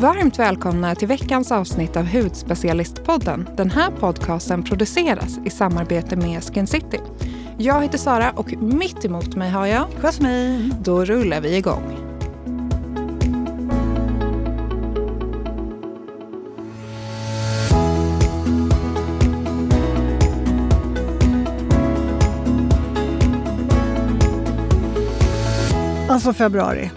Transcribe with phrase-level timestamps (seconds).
[0.00, 3.48] Varmt välkomna till veckans avsnitt av Hudspecialistpodden.
[3.56, 7.00] Den här podcasten produceras i samarbete med Skin City.
[7.56, 10.74] Jag heter Sara och mitt emot mig har jag Jasmin.
[10.82, 11.82] Då rullar vi igång.
[26.08, 26.90] Alltså februari,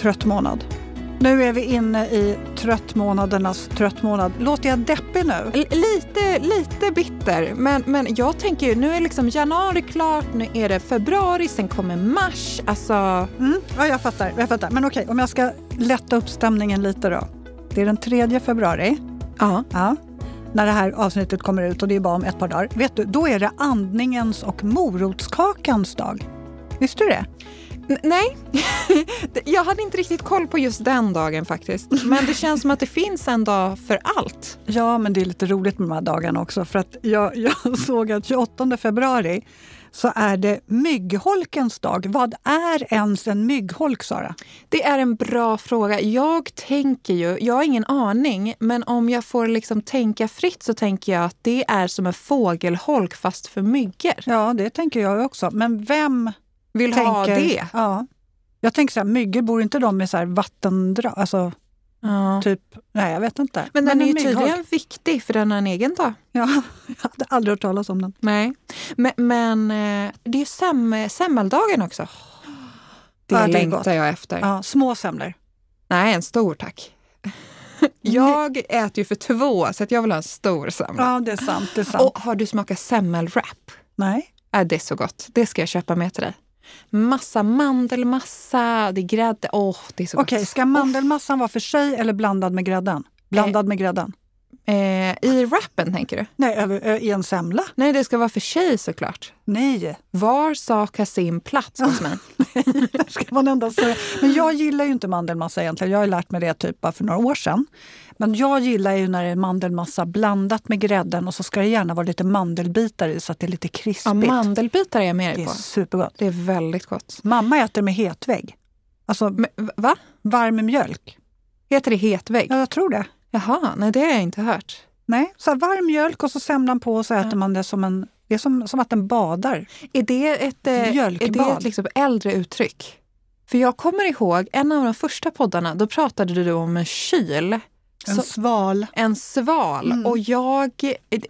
[0.00, 0.77] trött månad.
[1.20, 4.32] Nu är vi inne i tröttmånadernas tröttmånad.
[4.38, 5.50] Låter jag deppig nu?
[5.52, 7.54] L lite, lite bitter.
[7.54, 11.68] Men, men jag tänker ju, nu är liksom januari klart, nu är det februari, sen
[11.68, 12.60] kommer mars.
[12.66, 12.92] Alltså...
[13.38, 14.32] Mm, ja, jag fattar.
[14.38, 14.70] Jag fattar.
[14.70, 17.28] Men okej, om jag ska lätta upp stämningen lite då.
[17.74, 18.98] Det är den 3 februari.
[19.38, 19.64] Ja.
[19.70, 19.96] ja.
[20.52, 22.68] När det här avsnittet kommer ut och det är bara om ett par dagar.
[22.74, 26.28] Vet du, då är det andningens och morotskakans dag.
[26.80, 27.24] Visste du det?
[28.02, 28.36] Nej,
[29.44, 32.04] jag hade inte riktigt koll på just den dagen faktiskt.
[32.04, 34.58] Men det känns som att det finns en dag för allt.
[34.66, 36.64] Ja, men det är lite roligt med de här dagarna också.
[36.64, 39.44] För att jag, jag såg att 28 februari
[39.90, 42.06] så är det myggholkens dag.
[42.08, 44.34] Vad är ens en myggholk, Sara?
[44.68, 46.00] Det är en bra fråga.
[46.00, 50.74] Jag tänker ju, jag har ingen aning, men om jag får liksom tänka fritt så
[50.74, 54.14] tänker jag att det är som en fågelholk fast för myggor.
[54.24, 55.50] Ja, det tänker jag också.
[55.52, 56.30] Men vem
[56.78, 57.66] vill tänker, ha det.
[57.72, 58.06] Ja.
[58.60, 61.14] Jag tänker så här, myggor, bor inte de med så här vattendrag?
[61.16, 61.52] Alltså,
[62.00, 62.42] ja.
[62.44, 62.60] typ,
[62.92, 63.68] nej jag vet inte.
[63.72, 66.12] Men den Men är ju tydligen viktig för den har en egen dag.
[66.32, 68.12] Ja, jag hade aldrig hört talas om den.
[68.18, 68.52] Nej,
[68.96, 72.08] men, men eh, det är sem, semmeldagen också.
[73.26, 74.38] Det ja, längtar det jag efter.
[74.40, 75.34] Ja, små semlor?
[75.88, 76.94] Nej, en stor tack.
[78.00, 81.02] Jag äter ju för två, så jag vill ha en stor semla.
[81.02, 81.70] Ja, det är sant.
[81.74, 82.02] Det är sant.
[82.04, 83.70] Och har du smakat semmelwrap?
[83.96, 84.34] Nej.
[84.54, 85.28] Äh, det är så gott.
[85.32, 86.34] Det ska jag köpa med till dig.
[86.90, 89.48] Massa mandelmassa, det är grädde.
[89.52, 92.64] Åh, oh, det är så Okej, okay, ska mandelmassan vara för sig eller blandad med
[92.64, 93.04] grädden?
[93.28, 94.12] Blandad eh, med grädden?
[94.68, 96.26] Eh, I wrappen tänker du?
[96.36, 97.62] Nej, i en semla.
[97.74, 99.32] Nej, det ska vara för sig såklart.
[99.44, 99.98] Nej.
[100.10, 102.18] Var sak har sin plats hos mig.
[102.92, 103.96] det ska man ändå säga.
[104.20, 105.92] Men jag gillar ju inte mandelmassa egentligen.
[105.92, 107.66] Jag har lärt mig det typ bara för några år sedan.
[108.20, 111.66] Men jag gillar ju när det är mandelmassa blandat med grädden och så ska det
[111.66, 114.06] gärna vara lite mandelbitar i så att det är lite krispigt.
[114.06, 115.40] Ja, mandelbitar är jag med på.
[115.40, 116.14] Det är supergott.
[116.18, 117.20] Det är väldigt gott.
[117.22, 118.56] Mamma äter med hetvägg.
[119.06, 119.96] Alltså, Men, va?
[120.22, 121.18] Varm mjölk.
[121.70, 122.46] Heter det hetvägg?
[122.50, 123.06] Ja, jag tror det.
[123.30, 124.76] Jaha, nej det har jag inte hört.
[125.06, 127.36] Nej, så varm mjölk och så semlan på och så äter ja.
[127.36, 129.66] man det som en det är som, som att den badar.
[129.92, 131.36] Är det ett, Mjölkbad.
[131.36, 132.98] Eh, är det ett liksom äldre uttryck?
[133.46, 137.60] För jag kommer ihåg en av de första poddarna, då pratade du om en kyl
[138.06, 138.86] en så, sval.
[138.92, 139.92] En sval.
[139.92, 140.06] Mm.
[140.06, 140.70] Och jag,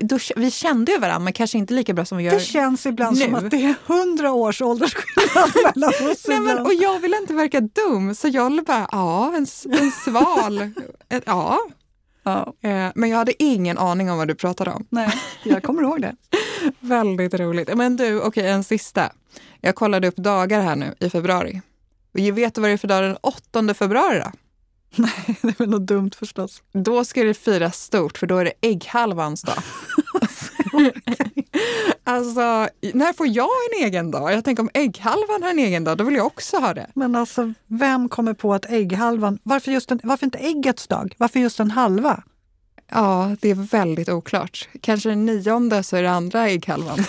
[0.01, 2.39] då, vi kände ju varandra, men kanske inte lika bra som vi gör nu.
[2.39, 3.25] Det känns ibland nu.
[3.25, 6.25] som att det är hundra års åldersskillnad mellan oss.
[6.29, 9.47] Nej, men, och jag vill inte verka dum, så jag bara, ja, en,
[9.81, 10.71] en sval.
[11.25, 11.59] ja.
[12.23, 12.55] ja.
[12.63, 14.87] Eh, men jag hade ingen aning om vad du pratade om.
[14.91, 15.15] Nej,
[15.45, 16.17] jag kommer ihåg det.
[16.81, 17.77] Väldigt roligt.
[17.77, 19.13] Men du, okej, okay, en sista.
[19.61, 21.61] Jag kollade upp dagar här nu i februari.
[22.13, 24.31] Vet du vad det är för dag den 8 februari då?
[24.97, 26.63] Nej, det är väl något dumt förstås.
[26.73, 29.57] Då ska det firas stort för då är det ägghalvans dag.
[32.05, 34.33] alltså, när får jag en egen dag?
[34.33, 36.87] Jag tänker om ägghalvan har en egen dag, då vill jag också ha det.
[36.95, 39.39] Men alltså, vem kommer på att ägghalvan...
[39.43, 41.15] Varför, just en, varför inte äggets dag?
[41.19, 42.23] Varför just en halva?
[42.91, 44.69] Ja, det är väldigt oklart.
[44.81, 46.99] Kanske den nionde så är det andra ägghalvan.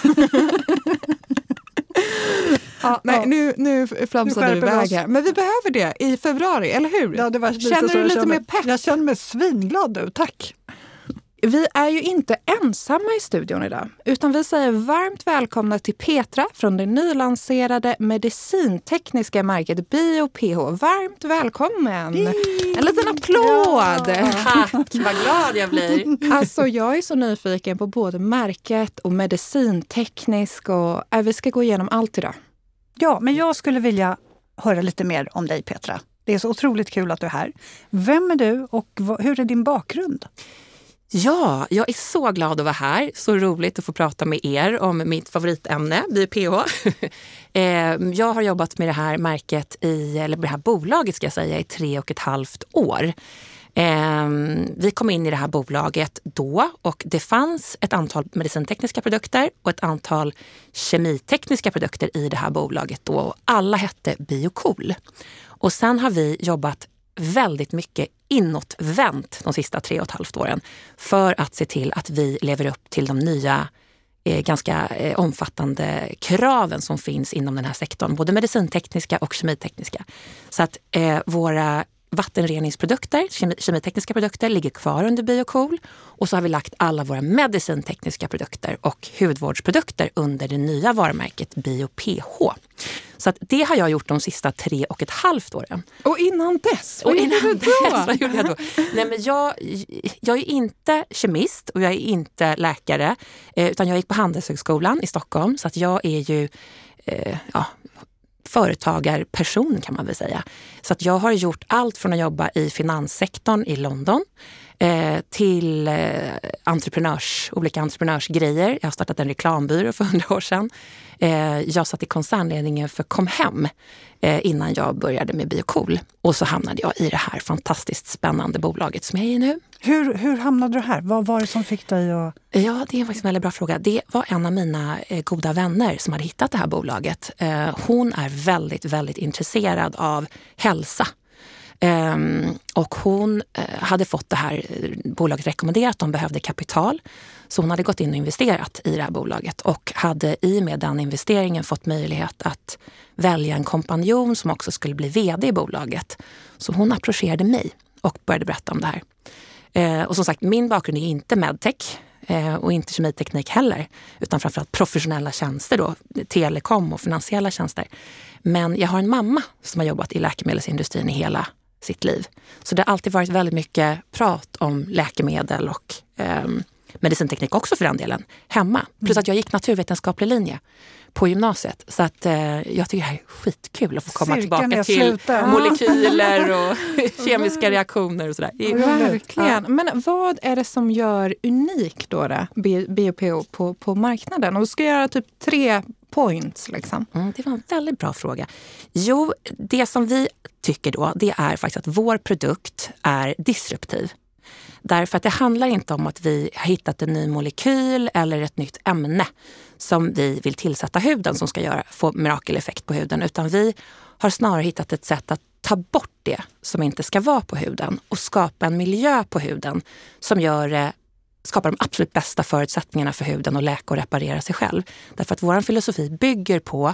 [2.82, 3.26] Ja, nej, ja.
[3.26, 5.08] Nu, nu flamsade du iväg här.
[5.08, 7.18] Men vi behöver det i februari, eller hur?
[7.18, 8.66] Ja, det var känner du lite känner, mer pepp?
[8.66, 10.56] Jag känner mig svinglad nu, tack.
[11.42, 16.46] Vi är ju inte ensamma i studion idag, utan vi säger varmt välkomna till Petra
[16.54, 20.58] från det nylanserade medicintekniska märket BioPH.
[20.58, 22.16] Varmt välkommen!
[22.16, 22.34] Yay!
[22.78, 24.16] En liten applåd!
[24.18, 24.32] Ja.
[24.44, 26.34] Tack, vad glad jag blir.
[26.34, 31.64] Alltså, jag är så nyfiken på både märket och medicinteknisk och äh, vi ska gå
[31.64, 32.34] igenom allt idag.
[33.02, 34.18] Ja, men jag skulle vilja
[34.56, 36.02] höra lite mer om dig Petra.
[36.24, 37.54] Det är så otroligt kul att du är här.
[37.90, 38.88] Vem är du och
[39.20, 40.26] hur är din bakgrund?
[41.12, 43.12] Ja, jag är så glad att vara här.
[43.16, 46.54] Så roligt att få prata med er om mitt favoritämne, BPH.
[47.54, 51.34] Ehm, jag har jobbat med det här märket, i, eller det här bolaget ska jag
[51.34, 53.14] säga, i tre och ett halvt år.
[53.74, 54.30] Eh,
[54.78, 59.50] vi kom in i det här bolaget då och det fanns ett antal medicintekniska produkter
[59.62, 60.34] och ett antal
[60.74, 63.34] kemitekniska produkter i det här bolaget då.
[63.46, 64.94] Alla hette Biocool.
[65.46, 70.62] Och sen har vi jobbat väldigt mycket inåtvänt de sista tre och ett halvt åren
[70.98, 73.68] för att se till att vi lever upp till de nya
[74.24, 80.06] eh, ganska eh, omfattande kraven som finns inom den här sektorn, både medicintekniska och kemitekniska.
[80.50, 85.78] Så att eh, våra vattenreningsprodukter, kemi, kemitekniska produkter, ligger kvar under Biocool.
[85.92, 91.56] Och så har vi lagt alla våra medicintekniska produkter och hudvårdsprodukter under det nya varumärket
[91.56, 92.54] BioPH.
[93.18, 95.84] Så att det har jag gjort de sista tre och ett halvt åren.
[96.04, 97.02] Och innan dess?
[97.06, 97.96] Vad och innan gjorde du då?
[97.96, 98.56] Dess, vad gjorde jag då?
[98.94, 99.54] Nej, men jag,
[100.20, 103.16] jag är inte kemist och jag är inte läkare.
[103.56, 105.58] Eh, utan jag gick på Handelshögskolan i Stockholm.
[105.58, 106.50] Så att jag är ju
[107.06, 107.66] eh, ja,
[108.50, 110.44] företagarperson kan man väl säga.
[110.82, 114.26] Så att jag har gjort allt från att jobba i finanssektorn i London
[114.80, 115.96] eh, till eh,
[116.64, 118.80] entreprenörs, olika entreprenörsgrejer.
[118.82, 120.70] Jag har startat en reklambyrå för hundra år sedan.
[121.20, 123.68] Eh, jag satt i koncernledningen för Comhem
[124.22, 126.00] eh, innan jag började med Biocool.
[126.22, 129.60] Och så hamnade jag i det här fantastiskt spännande bolaget som jag är i nu.
[129.80, 131.02] Hur, hur hamnade du här?
[131.02, 132.36] Vad var det som fick dig att...
[132.52, 133.80] Ja, det är faktiskt en väldigt bra fråga.
[133.80, 137.32] Det var en av mina eh, goda vänner som hade hittat det här bolaget.
[137.38, 140.26] Eh, hon är väldigt, väldigt intresserad av
[140.58, 141.08] hälsa.
[141.80, 144.66] Ehm, och hon eh, hade fått det här
[145.06, 147.02] bolaget rekommenderat, de behövde kapital.
[147.48, 150.64] Så hon hade gått in och investerat i det här bolaget och hade i och
[150.64, 152.78] med den investeringen fått möjlighet att
[153.16, 156.18] välja en kompanjon som också skulle bli vd i bolaget.
[156.58, 157.72] Så hon approcherade mig
[158.02, 159.02] och började berätta om det här.
[159.74, 163.88] Eh, och som sagt, min bakgrund är inte medtech eh, och inte kemiteknik heller,
[164.20, 165.96] utan framförallt professionella tjänster, då,
[166.28, 167.88] telekom och finansiella tjänster.
[168.42, 171.48] Men jag har en mamma som har jobbat i läkemedelsindustrin i hela
[171.82, 172.28] sitt liv.
[172.64, 176.48] Så det har alltid varit väldigt mycket prat om läkemedel och eh,
[176.94, 178.86] medicinteknik också för den delen, hemma.
[179.00, 179.20] Plus mm.
[179.20, 180.60] att jag gick naturvetenskaplig linje
[181.14, 181.84] på gymnasiet.
[181.88, 184.96] Så att eh, jag tycker det här är skitkul att få komma Cirkeln tillbaka till
[184.96, 185.48] slutar.
[185.48, 186.78] molekyler och
[187.26, 188.52] kemiska reaktioner och sådär.
[188.76, 189.76] Verkligen.
[189.76, 192.48] Men vad är det som gör unik då, då
[192.88, 194.56] BioPO på, på marknaden?
[194.56, 196.70] Och du ska göra typ tre points.
[196.70, 197.06] Liksom.
[197.14, 198.48] Mm, det var en väldigt bra fråga.
[198.94, 200.28] Jo, det som vi
[200.62, 204.12] tycker då, det är faktiskt att vår produkt är disruptiv.
[204.82, 208.58] Därför att det handlar inte om att vi har hittat en ny molekyl eller ett
[208.58, 209.26] nytt ämne
[209.82, 213.22] som vi vill tillsätta huden som ska göra, få mirakeleffekt på huden.
[213.22, 213.74] Utan vi
[214.18, 218.00] har snarare hittat ett sätt att ta bort det som inte ska vara på huden
[218.10, 219.82] och skapa en miljö på huden
[220.20, 220.92] som gör
[221.44, 224.84] skapar de absolut bästa förutsättningarna för huden att läka och reparera sig själv.
[225.16, 226.94] Därför att vår filosofi bygger på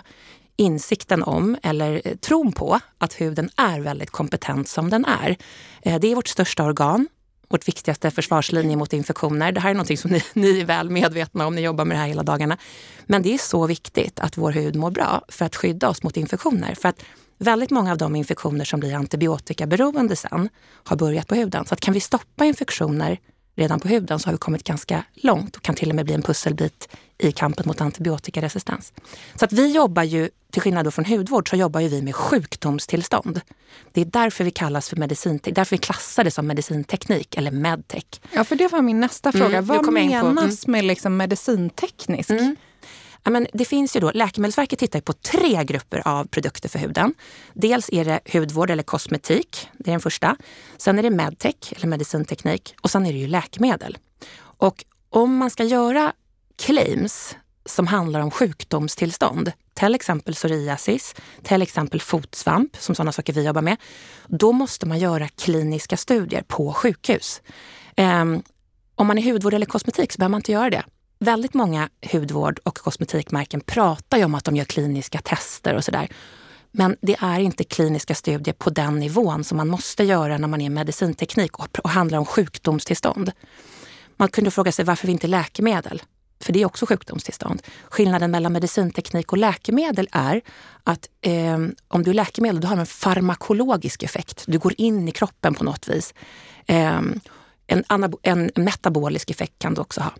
[0.57, 5.37] insikten om, eller eh, tron på, att huden är väldigt kompetent som den är.
[5.81, 7.07] Eh, det är vårt största organ
[7.49, 9.51] vårt viktigaste försvarslinje mot infektioner.
[9.51, 11.99] Det här är något som ni, ni är väl medvetna om, ni jobbar med det
[11.99, 12.57] här hela dagarna.
[13.05, 16.17] Men det är så viktigt att vår hud mår bra för att skydda oss mot
[16.17, 16.75] infektioner.
[16.75, 17.03] För att
[17.37, 20.49] väldigt många av de infektioner som blir antibiotikaberoende sen
[20.83, 21.65] har börjat på huden.
[21.65, 23.19] Så att kan vi stoppa infektioner
[23.55, 26.13] redan på huden så har vi kommit ganska långt och kan till och med bli
[26.13, 28.93] en pusselbit i kampen mot antibiotikaresistens.
[29.35, 33.41] Så att vi jobbar ju, till skillnad från hudvård, så jobbar ju vi med sjukdomstillstånd.
[33.91, 38.05] Det är därför vi kallas för medicin, därför vi klassar det som medicinteknik eller medtech.
[38.31, 39.57] Ja, för det var min nästa fråga.
[39.57, 40.71] Mm, Vad menas mm.
[40.71, 42.29] med liksom medicinteknisk?
[42.29, 42.55] Mm.
[43.23, 47.13] Ja, men det finns ju då, Läkemedelsverket tittar på tre grupper av produkter för huden.
[47.53, 50.37] Dels är det hudvård eller kosmetik, det är den första.
[50.77, 53.97] Sen är det medtech eller medicinteknik och sen är det ju läkemedel.
[54.39, 56.13] Och om man ska göra
[56.57, 57.35] claims
[57.65, 63.61] som handlar om sjukdomstillstånd, till exempel psoriasis, till exempel fotsvamp, som sådana saker vi jobbar
[63.61, 63.77] med,
[64.27, 67.41] då måste man göra kliniska studier på sjukhus.
[67.97, 68.43] Um,
[68.95, 70.83] om man är hudvård eller kosmetik så behöver man inte göra det.
[71.19, 76.09] Väldigt många hudvård och kosmetikmärken pratar ju om att de gör kliniska tester och sådär.
[76.71, 80.61] Men det är inte kliniska studier på den nivån som man måste göra när man
[80.61, 83.31] är medicinteknik och, och handlar om sjukdomstillstånd.
[84.17, 86.01] Man kunde fråga sig varför vi inte läkemedel?
[86.45, 87.61] För det är också sjukdomstillstånd.
[87.89, 90.41] Skillnaden mellan medicinteknik och läkemedel är
[90.83, 94.43] att eh, om du är läkemedel, då har du en farmakologisk effekt.
[94.47, 96.13] Du går in i kroppen på något vis.
[96.65, 97.01] Eh,
[97.67, 97.83] en,
[98.21, 100.11] en metabolisk effekt kan du också ha.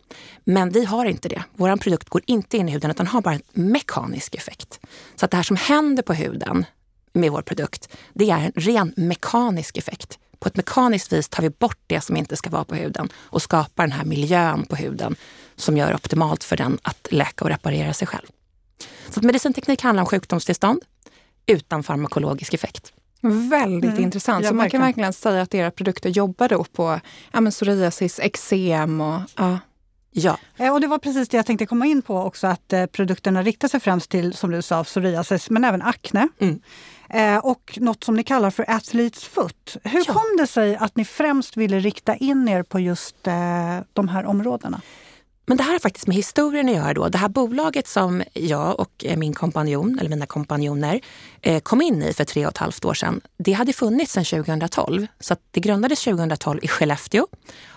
[0.44, 1.44] Men vi har inte det.
[1.56, 4.80] Vår produkt går inte in i huden utan har bara en mekanisk effekt.
[5.16, 6.66] Så att det här som händer på huden
[7.14, 10.20] med vår produkt, det är en ren mekanisk effekt.
[10.40, 13.42] På ett mekaniskt vis tar vi bort det som inte ska vara på huden och
[13.42, 15.16] skapar den här miljön på huden
[15.56, 18.26] som gör optimalt för den att läka och reparera sig själv.
[19.10, 20.82] Så medicinteknik handlar om sjukdomstillstånd
[21.46, 22.94] utan farmakologisk effekt.
[23.50, 24.04] Väldigt mm.
[24.04, 24.44] intressant.
[24.44, 27.00] Ja, så man kan verkligen säga att era produkter jobbar då på
[27.32, 29.22] ja, men psoriasis, eksem och...
[29.36, 29.60] Ja.
[30.18, 30.38] Ja.
[30.58, 33.44] Eh, och det var precis det jag tänkte komma in på också, att eh, produkterna
[33.44, 36.28] riktar sig främst till, som du sa, psoriasis, men även akne.
[36.40, 36.60] Mm.
[37.10, 39.78] Eh, och något som ni kallar för athlete's foot.
[39.84, 40.14] Hur ja.
[40.14, 43.34] kom det sig att ni främst ville rikta in er på just eh,
[43.94, 44.82] de här områdena?
[45.48, 46.94] men det här har faktiskt med historien att göra.
[46.94, 47.10] Då.
[47.10, 51.02] Det här bolaget som jag och min kompanjon, eller mina kompanjoner,
[51.42, 54.26] eh, kom in i för tre och ett halvt år sedan, det hade funnits sedan
[54.26, 55.08] 2012.
[55.20, 57.28] Så det grundades 2012 i Skellefteå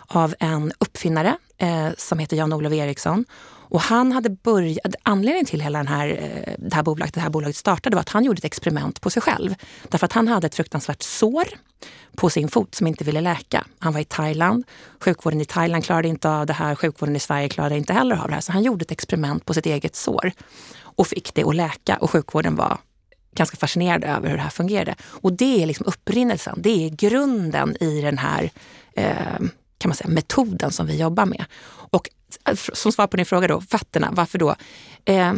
[0.07, 3.25] av en uppfinnare eh, som heter Jan-Olof Eriksson.
[3.71, 7.31] Och han hade börjat, anledningen till hela den här, eh, det, här bolaget, det här
[7.31, 9.55] bolaget startade var att han gjorde ett experiment på sig själv.
[9.89, 11.49] Därför att han hade ett fruktansvärt sår
[12.17, 13.65] på sin fot som inte ville läka.
[13.79, 14.65] Han var i Thailand.
[15.01, 16.75] Sjukvården i Thailand klarade inte av det här.
[16.75, 18.41] Sjukvården i Sverige klarade inte heller av det här.
[18.41, 20.33] Så han gjorde ett experiment på sitt eget sår
[20.83, 21.97] och fick det att läka.
[21.97, 22.79] Och sjukvården var
[23.35, 24.95] ganska fascinerad över hur det här fungerade.
[25.03, 26.59] Och det är liksom upprinnelsen.
[26.63, 28.51] Det är grunden i den här
[28.95, 29.39] eh,
[29.79, 31.45] kan man säga, metoden som vi jobbar med.
[31.91, 32.09] Och
[32.49, 34.57] Äh, som svar på din fråga då, fötterna, varför då?
[35.05, 35.35] Eh,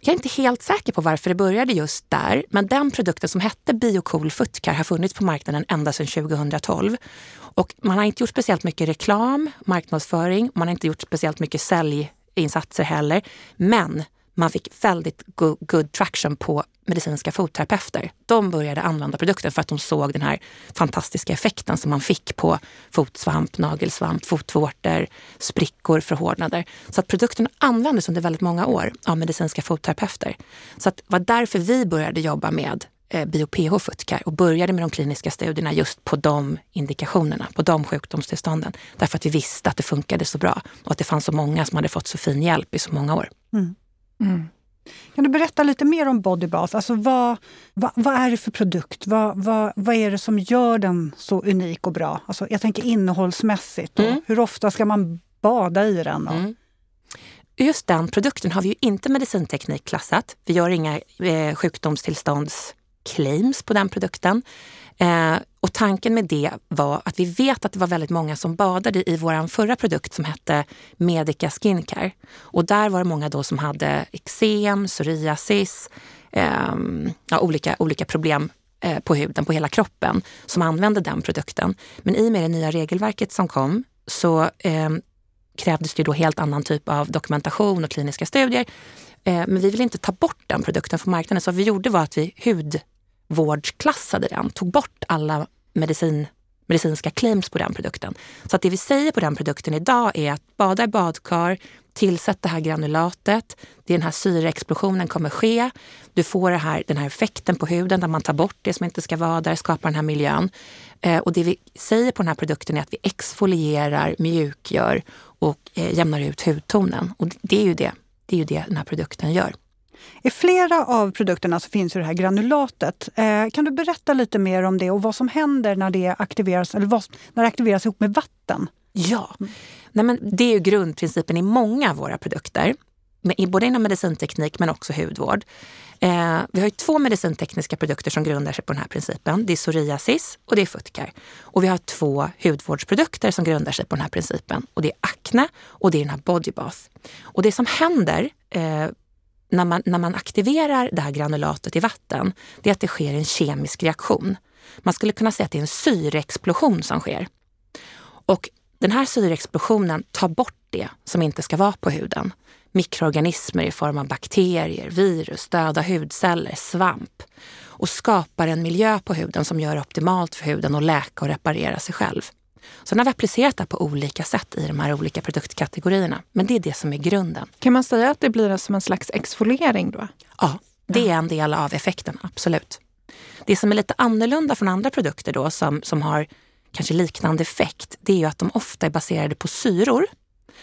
[0.00, 3.40] jag är inte helt säker på varför det började just där, men den produkten som
[3.40, 6.96] hette Biocool Footcare har funnits på marknaden ända sedan 2012.
[7.38, 11.60] Och man har inte gjort speciellt mycket reklam, marknadsföring, man har inte gjort speciellt mycket
[11.60, 13.22] säljinsatser heller.
[13.56, 14.04] Men
[14.36, 18.12] man fick väldigt good, good traction på medicinska fotterapeuter.
[18.26, 20.38] De började använda produkten för att de såg den här
[20.74, 22.58] fantastiska effekten som man fick på
[22.90, 25.06] fotsvamp, nagelsvamp, fotvårtor,
[25.38, 26.64] sprickor, förhårdnader.
[26.90, 30.36] Så att produkten användes under väldigt många år av medicinska fotterapeuter.
[30.78, 34.82] Så att det var därför vi började jobba med eh, BioPH Footcare och började med
[34.82, 38.72] de kliniska studierna just på de indikationerna, på de sjukdomstillstånden.
[38.96, 41.64] Därför att vi visste att det funkade så bra och att det fanns så många
[41.64, 43.28] som hade fått så fin hjälp i så många år.
[43.52, 43.74] Mm.
[44.20, 44.48] Mm.
[45.14, 46.76] Kan du berätta lite mer om Bodybath?
[46.76, 47.36] Alltså vad,
[47.74, 49.06] vad, vad, är det för produkt?
[49.06, 52.20] Vad, vad, vad är det som gör den så unik och bra?
[52.26, 53.98] Alltså jag tänker innehållsmässigt.
[53.98, 54.20] Mm.
[54.26, 56.28] Hur ofta ska man bada i den?
[56.28, 56.54] Mm.
[57.56, 60.36] Just den produkten har vi ju inte medicinteknikklassat.
[60.44, 64.42] Vi gör inga eh, sjukdomstillståndsclaims på den produkten.
[64.98, 68.54] Eh, och tanken med det var att vi vet att det var väldigt många som
[68.54, 70.64] badade i vår förra produkt som hette
[70.96, 72.10] Medica Skincare.
[72.36, 75.90] Och där var det många då som hade eksem, psoriasis,
[76.32, 76.74] eh,
[77.30, 78.50] ja, olika, olika problem
[78.80, 81.74] eh, på huden, på hela kroppen, som använde den produkten.
[81.98, 84.90] Men i och med det nya regelverket som kom så eh,
[85.56, 88.64] krävdes det då helt annan typ av dokumentation och kliniska studier.
[89.24, 91.40] Eh, men vi vill inte ta bort den produkten från marknaden.
[91.40, 92.80] Så vad vi gjorde var att vi hud
[93.28, 96.26] vårdklassade den, tog bort alla medicin,
[96.66, 98.14] medicinska claims på den produkten.
[98.44, 101.58] Så att det vi säger på den produkten idag är att bada i badkar,
[101.92, 105.70] tillsätt det här granulatet, det är den här syreexplosionen kommer ske.
[106.14, 108.84] Du får det här, den här effekten på huden där man tar bort det som
[108.84, 110.50] inte ska vara där, skapar den här miljön.
[111.00, 115.02] Eh, och det vi säger på den här produkten är att vi exfolierar, mjukgör
[115.38, 117.12] och eh, jämnar ut hudtonen.
[117.16, 117.92] Och det är ju det,
[118.26, 119.54] det är ju det den här produkten gör.
[120.22, 123.08] I flera av produkterna så finns ju det här granulatet.
[123.14, 126.74] Eh, kan du berätta lite mer om det och vad som händer när det aktiveras,
[126.74, 128.68] eller vad, när det aktiveras ihop med vatten?
[128.92, 129.36] Ja,
[129.96, 132.74] Nej, men det är ju grundprincipen i många av våra produkter.
[133.48, 135.44] Både inom medicinteknik men också hudvård.
[136.00, 139.46] Eh, vi har ju två medicintekniska produkter som grundar sig på den här principen.
[139.46, 141.12] Det är psoriasis och det är futkar.
[141.40, 144.66] Och vi har två hudvårdsprodukter som grundar sig på den här principen.
[144.74, 146.78] Och det är akne och det är den här Bodybath.
[147.22, 148.86] Och det som händer eh,
[149.48, 153.14] när man, när man aktiverar det här granulatet i vatten, det är att det sker
[153.14, 154.36] en kemisk reaktion.
[154.78, 157.28] Man skulle kunna säga att det är en syreexplosion som sker.
[158.26, 158.48] Och
[158.78, 162.32] den här syreexplosionen tar bort det som inte ska vara på huden.
[162.72, 167.22] Mikroorganismer i form av bakterier, virus, döda hudceller, svamp
[167.64, 171.28] och skapar en miljö på huden som gör det optimalt för huden att läka och
[171.28, 172.22] reparera sig själv.
[172.84, 176.22] Sen har vi applicerat det på olika sätt i de här olika produktkategorierna.
[176.32, 177.48] Men det är det som är grunden.
[177.58, 180.08] Kan man säga att det blir som en slags exfoliering då?
[180.40, 182.80] Ja, det är en del av effekten, absolut.
[183.46, 186.26] Det som är lite annorlunda från andra produkter då som, som har
[186.72, 190.06] kanske liknande effekt, det är ju att de ofta är baserade på syror.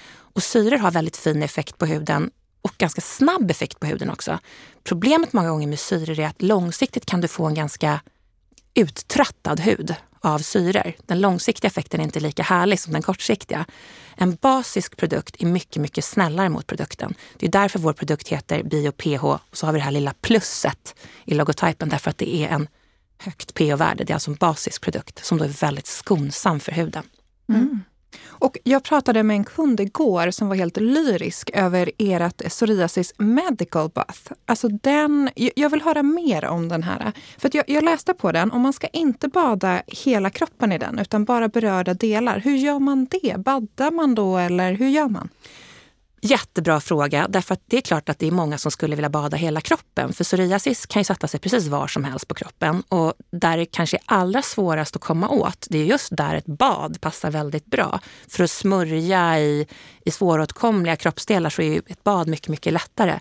[0.09, 2.31] Och syror har väldigt fin effekt på huden
[2.61, 4.39] och ganska snabb effekt på huden också.
[4.83, 8.01] Problemet många gånger med syror är att långsiktigt kan du få en ganska
[8.73, 10.93] uttrattad hud av syror.
[11.05, 13.65] Den långsiktiga effekten är inte lika härlig som den kortsiktiga.
[14.15, 17.13] En basisk produkt är mycket, mycket snällare mot produkten.
[17.37, 20.95] Det är därför vår produkt heter BioPH och så har vi det här lilla plusset
[21.25, 22.67] i logotypen därför att det är en
[23.17, 24.03] högt pH-värde.
[24.03, 27.03] Det är alltså en basisk produkt som då är väldigt skonsam för huden.
[27.49, 27.83] Mm.
[28.27, 33.89] Och jag pratade med en kund igår som var helt lyrisk över ert psoriasis medical
[33.89, 34.31] bath.
[34.45, 37.11] Alltså den, jag vill höra mer om den här.
[37.37, 40.99] För jag, jag, läste på den och man ska inte bada hela kroppen i den
[40.99, 42.39] utan bara berörda delar.
[42.39, 43.37] Hur gör man det?
[43.37, 45.29] Baddar man då eller hur gör man?
[46.25, 49.37] Jättebra fråga, därför att det är klart att det är många som skulle vilja bada
[49.37, 50.13] hela kroppen.
[50.13, 53.65] För psoriasis kan ju sätta sig precis var som helst på kroppen och där det
[53.65, 57.65] kanske är allra svårast att komma åt, det är just där ett bad passar väldigt
[57.65, 57.99] bra.
[58.27, 59.67] För att smörja i,
[60.05, 63.19] i svåråtkomliga kroppsdelar så är ju ett bad mycket, mycket lättare.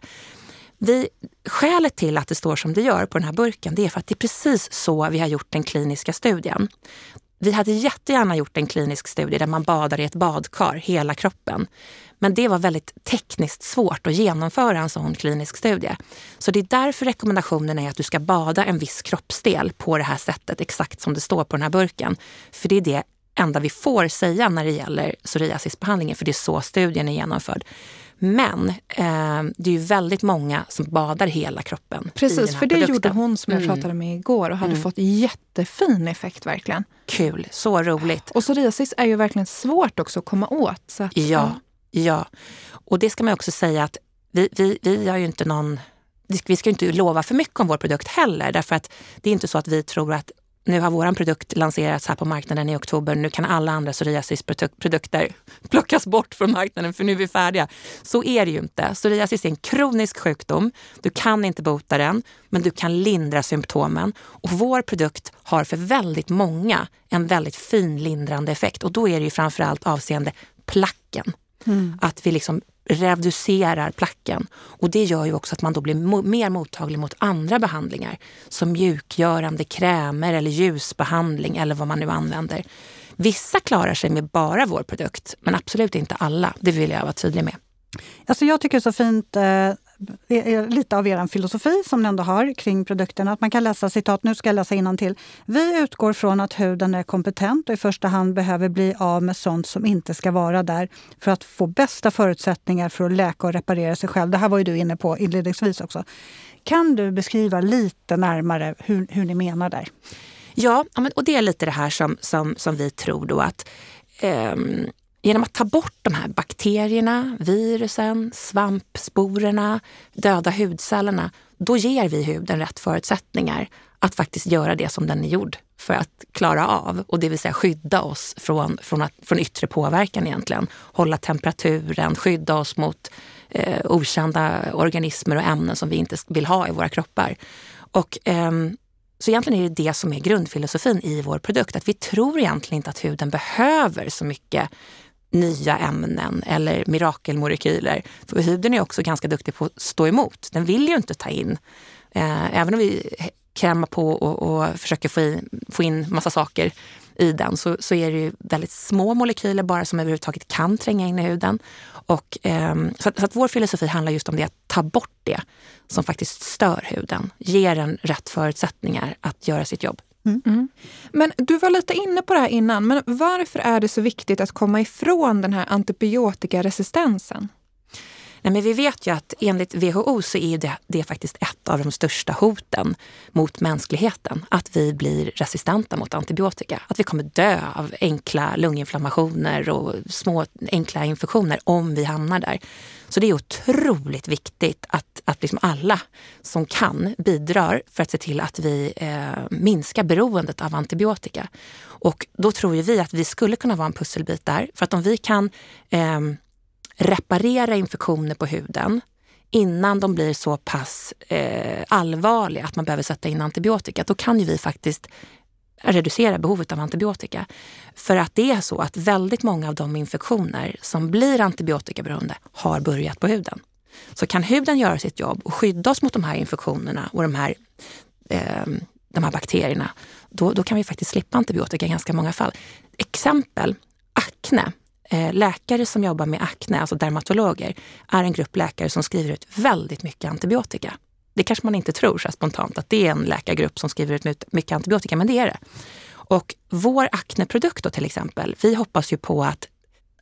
[0.78, 1.09] Vi,
[1.49, 4.00] skälet till att det står som det gör på den här burken, det är för
[4.00, 6.68] att det är precis så vi har gjort den kliniska studien.
[7.44, 11.66] Vi hade jättegärna gjort en klinisk studie där man badar i ett badkar, hela kroppen.
[12.18, 15.96] Men det var väldigt tekniskt svårt att genomföra en sån klinisk studie.
[16.38, 20.04] Så det är därför rekommendationen är att du ska bada en viss kroppsdel på det
[20.04, 22.16] här sättet, exakt som det står på den här burken.
[22.52, 23.02] För det är det
[23.34, 27.64] enda vi får säga när det gäller psoriasisbehandlingen, för det är så studien är genomförd.
[28.25, 32.11] Men eh, det är ju väldigt många som badar hela kroppen.
[32.14, 32.95] Precis, för det produkten.
[32.95, 33.75] gjorde hon som jag Mm.
[33.75, 34.83] pratade med igår och hade Mm.
[34.83, 36.85] fått jättefin effekt verkligen.
[37.07, 38.31] Kul, så roligt.
[38.31, 40.83] Och psoriasis är ju verkligen svårt också att komma åt.
[40.87, 41.50] Så att, Ja,
[41.91, 42.26] ja.
[42.73, 43.97] Och det ska man också säga att
[44.33, 45.81] vi, vi, vi har ju inte någon...
[46.47, 48.52] Vi ska inte lova för mycket om vår produkt heller.
[48.52, 50.31] Därför att det är inte så att vi tror att
[50.64, 53.14] nu har vår produkt lanserats här på marknaden i oktober.
[53.14, 55.28] Nu kan alla andra psoriasisprodukter
[55.69, 57.69] plockas bort från marknaden för nu är vi färdiga.
[58.02, 58.90] Så är det ju inte.
[58.95, 60.73] Psoriasis är en kronisk sjukdom.
[61.00, 64.12] Du kan inte bota den, men du kan lindra symptomen.
[64.19, 68.83] Och vår produkt har för väldigt många en väldigt fin lindrande effekt.
[68.83, 70.33] Och då är det ju framförallt avseende
[70.66, 71.33] placken.
[72.00, 74.47] Att vi liksom reducerar placken.
[74.55, 78.19] Och det gör ju också att man då blir mo- mer mottaglig mot andra behandlingar.
[78.49, 82.65] Som mjukgörande krämer eller ljusbehandling eller vad man nu använder.
[83.17, 86.55] Vissa klarar sig med bara vår produkt, men absolut inte alla.
[86.61, 87.57] Det vill jag vara tydlig med.
[88.27, 89.71] Alltså jag tycker det är så fint, eh,
[90.28, 93.32] är lite av er filosofi som ni ändå har kring produkterna.
[93.32, 95.14] Att man kan läsa citat, nu ska jag läsa till.
[95.47, 99.37] Vi utgår från att huden är kompetent och i första hand behöver bli av med
[99.37, 100.88] sånt som inte ska vara där
[101.21, 104.30] för att få bästa förutsättningar för att läka och reparera sig själv.
[104.30, 106.04] Det här var ju du inne på inledningsvis också.
[106.64, 109.88] Kan du beskriva lite närmare hur, hur ni menar där?
[110.54, 113.68] Ja, och det är lite det här som, som, som vi tror då att
[114.21, 114.87] ehm,
[115.23, 119.81] genom att ta bort de här bakterierna, virusen, svampsporerna,
[120.12, 125.29] döda hudcellerna, då ger vi huden rätt förutsättningar att faktiskt göra det som den är
[125.29, 127.05] gjord för att klara av.
[127.09, 130.67] Och det vill säga skydda oss från, från, att, från yttre påverkan egentligen.
[130.73, 133.11] Hålla temperaturen, skydda oss mot
[133.49, 137.37] eh, okända organismer och ämnen som vi inte vill ha i våra kroppar.
[137.75, 138.51] Och eh,
[139.18, 141.77] så egentligen är det det som är grundfilosofin i vår produkt.
[141.77, 144.70] Att vi tror egentligen inte att huden behöver så mycket
[145.33, 148.03] nya ämnen eller mirakelmolekyler.
[148.27, 150.49] För huden är också ganska duktig på att stå emot.
[150.53, 151.59] Den vill ju inte ta in.
[152.11, 153.09] Eh, även om vi
[153.53, 156.73] krämar på och, och försöker få in, få in massa saker
[157.16, 161.07] i den så, så är det ju väldigt små molekyler bara som överhuvudtaget kan tränga
[161.07, 161.59] in i huden.
[162.07, 165.11] Och, eh, så, att, så att vår filosofi handlar just om det, att ta bort
[165.25, 165.40] det
[165.88, 167.31] som faktiskt stör huden.
[167.38, 170.01] Ge den rätt förutsättningar att göra sitt jobb.
[171.12, 174.40] Men du var lite inne på det här innan, men varför är det så viktigt
[174.40, 177.48] att komma ifrån den här antibiotikaresistensen?
[178.44, 181.68] Nej, men vi vet ju att enligt WHO så är det, det är faktiskt ett
[181.68, 182.94] av de största hoten
[183.33, 184.44] mot mänskligheten.
[184.48, 186.83] Att vi blir resistenta mot antibiotika.
[186.88, 192.59] Att vi kommer dö av enkla lunginflammationer och små enkla infektioner om vi hamnar där.
[193.09, 196.00] Så det är otroligt viktigt att, att liksom alla
[196.42, 201.48] som kan bidrar för att se till att vi eh, minskar beroendet av antibiotika.
[201.83, 204.70] Och då tror ju vi att vi skulle kunna vara en pusselbit där.
[204.74, 205.50] För att om vi kan
[205.90, 206.20] eh,
[206.96, 209.00] reparera infektioner på huden
[209.50, 214.40] innan de blir så pass eh, allvarliga att man behöver sätta in antibiotika, då kan
[214.40, 215.07] ju vi faktiskt
[215.83, 217.46] reducera behovet av antibiotika.
[217.94, 222.81] För att det är så att väldigt många av de infektioner som blir antibiotikaberoende har
[222.81, 223.61] börjat på huden.
[224.14, 227.35] Så kan huden göra sitt jobb och skydda oss mot de här infektionerna och de
[227.35, 227.55] här,
[228.31, 228.66] eh,
[229.09, 229.90] de här bakterierna,
[230.31, 232.52] då, då kan vi faktiskt slippa antibiotika i ganska många fall.
[232.98, 233.74] Exempel,
[234.12, 234.72] akne.
[235.12, 237.75] Eh, läkare som jobbar med akne, alltså dermatologer,
[238.09, 240.94] är en grupp läkare som skriver ut väldigt mycket antibiotika.
[241.35, 244.25] Det kanske man inte tror så spontant att det är en läkargrupp som skriver ut
[244.25, 245.59] mycket- mycket antibiotika, men det är det.
[246.11, 249.68] Och vår akneprodukt då till exempel, vi hoppas ju på att,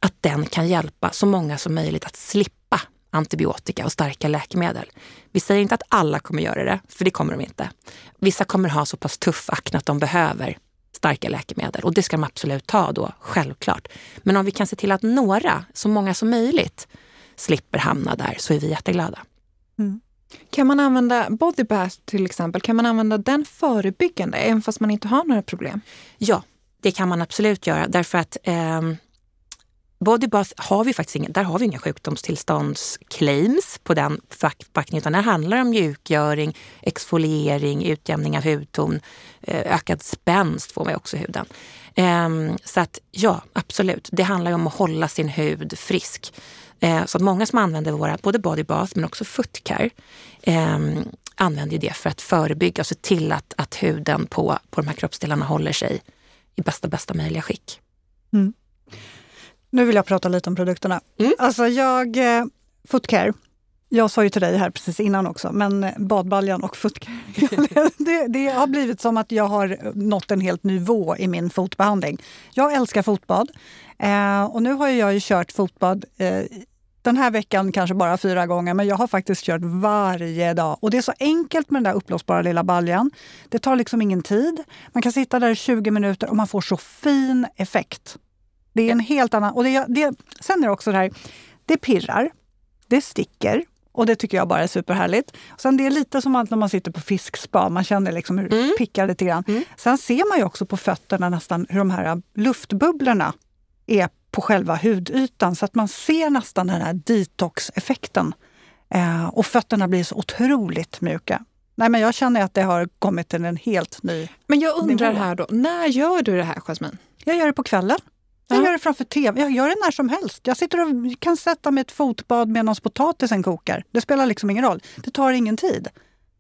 [0.01, 4.91] att den kan hjälpa så många som möjligt att slippa antibiotika och starka läkemedel.
[5.33, 7.71] Vi säger inte att alla kommer göra det, för det kommer de inte.
[8.19, 10.59] Vissa kommer ha så pass tuff akne att de behöver
[10.93, 13.89] starka läkemedel och det ska de absolut ta då, självklart.
[14.19, 16.89] Men om vi kan se till att några, så många som möjligt,
[17.37, 19.19] slipper hamna där så är vi jätteglada.
[20.51, 24.91] Kan man använda body bath till exempel, kan man använda den förebyggande även fast man
[24.91, 25.81] inte har några problem?
[26.19, 26.43] Ja,
[26.81, 28.97] det kan man absolut göra därför att ehm,
[30.05, 35.19] Bodybath, har vi faktiskt inga, där har vi inga sjukdomstillståndsclaims på den förpackningen utan det
[35.19, 39.01] handlar om mjukgöring, exfoliering, utjämning av hudton,
[39.41, 41.47] eh, ökad spänst får man också i huden.
[41.95, 44.09] Ehm, så att ja, absolut.
[44.13, 46.33] Det handlar ju om att hålla sin hud frisk.
[46.81, 49.91] Eh, så att många som använder våra, både bodybath men också footcare
[50.43, 54.89] ehm, använder det för att förebygga och se till att, att huden på, på de
[54.89, 56.03] här kroppsdelarna håller sig
[56.57, 57.81] i bästa, bästa möjliga skick.
[58.33, 58.53] Mm.
[59.71, 61.01] Nu vill jag prata lite om produkterna.
[61.19, 61.33] Mm.
[61.39, 62.45] Alltså jag, eh,
[62.89, 63.33] Footcare,
[63.89, 67.15] jag sa ju till dig här precis innan också, men badbaljan och footcare.
[67.99, 72.23] det, det, har blivit som att jag har nått en helt nivå i min fotbehandling.
[72.55, 73.51] Jag älskar fotbad
[73.99, 76.43] eh, och nu har jag ju kört fotbad eh,
[77.03, 80.79] den här veckan kanske bara fyra gånger, men jag har faktiskt kört varje dag.
[80.81, 83.11] Och det är så enkelt med den där uppblåsbara lilla baljan.
[83.49, 84.65] Det tar liksom ingen tid.
[84.93, 88.19] Man kan sitta där i 20 minuter och man får så fin effekt.
[88.73, 89.53] Det är en helt annan...
[89.53, 91.11] Och det, det, sen är det också det här,
[91.67, 92.31] det pirrar,
[92.87, 95.37] det sticker och det tycker jag bara är superhärligt.
[95.59, 98.49] Sen det är lite som att när man sitter på fiskspa, man känner liksom hur
[98.49, 98.75] det mm.
[98.79, 99.45] pickar lite grann.
[99.49, 99.65] Mm.
[99.77, 103.33] Sen ser man ju också på fötterna nästan hur de här luftbubblorna
[103.87, 108.35] är på själva hudytan så att man ser nästan den här detox-effekten.
[108.95, 111.45] Eh, och fötterna blir så otroligt mjuka.
[111.75, 115.13] Nej, men jag känner att det har kommit till en helt ny Men jag undrar
[115.13, 115.25] nivå.
[115.25, 116.97] här då, när gör du det här Jasmine?
[117.25, 117.99] Jag gör det på kvällen.
[118.51, 118.65] Jag ja.
[118.65, 119.41] gör det framför tv.
[119.41, 120.47] Jag gör det när som helst.
[120.47, 123.85] Jag sitter och kan sätta mig ett fotbad medan potatisen kokar.
[123.91, 124.83] Det spelar liksom ingen roll.
[124.97, 125.89] Det tar ingen tid.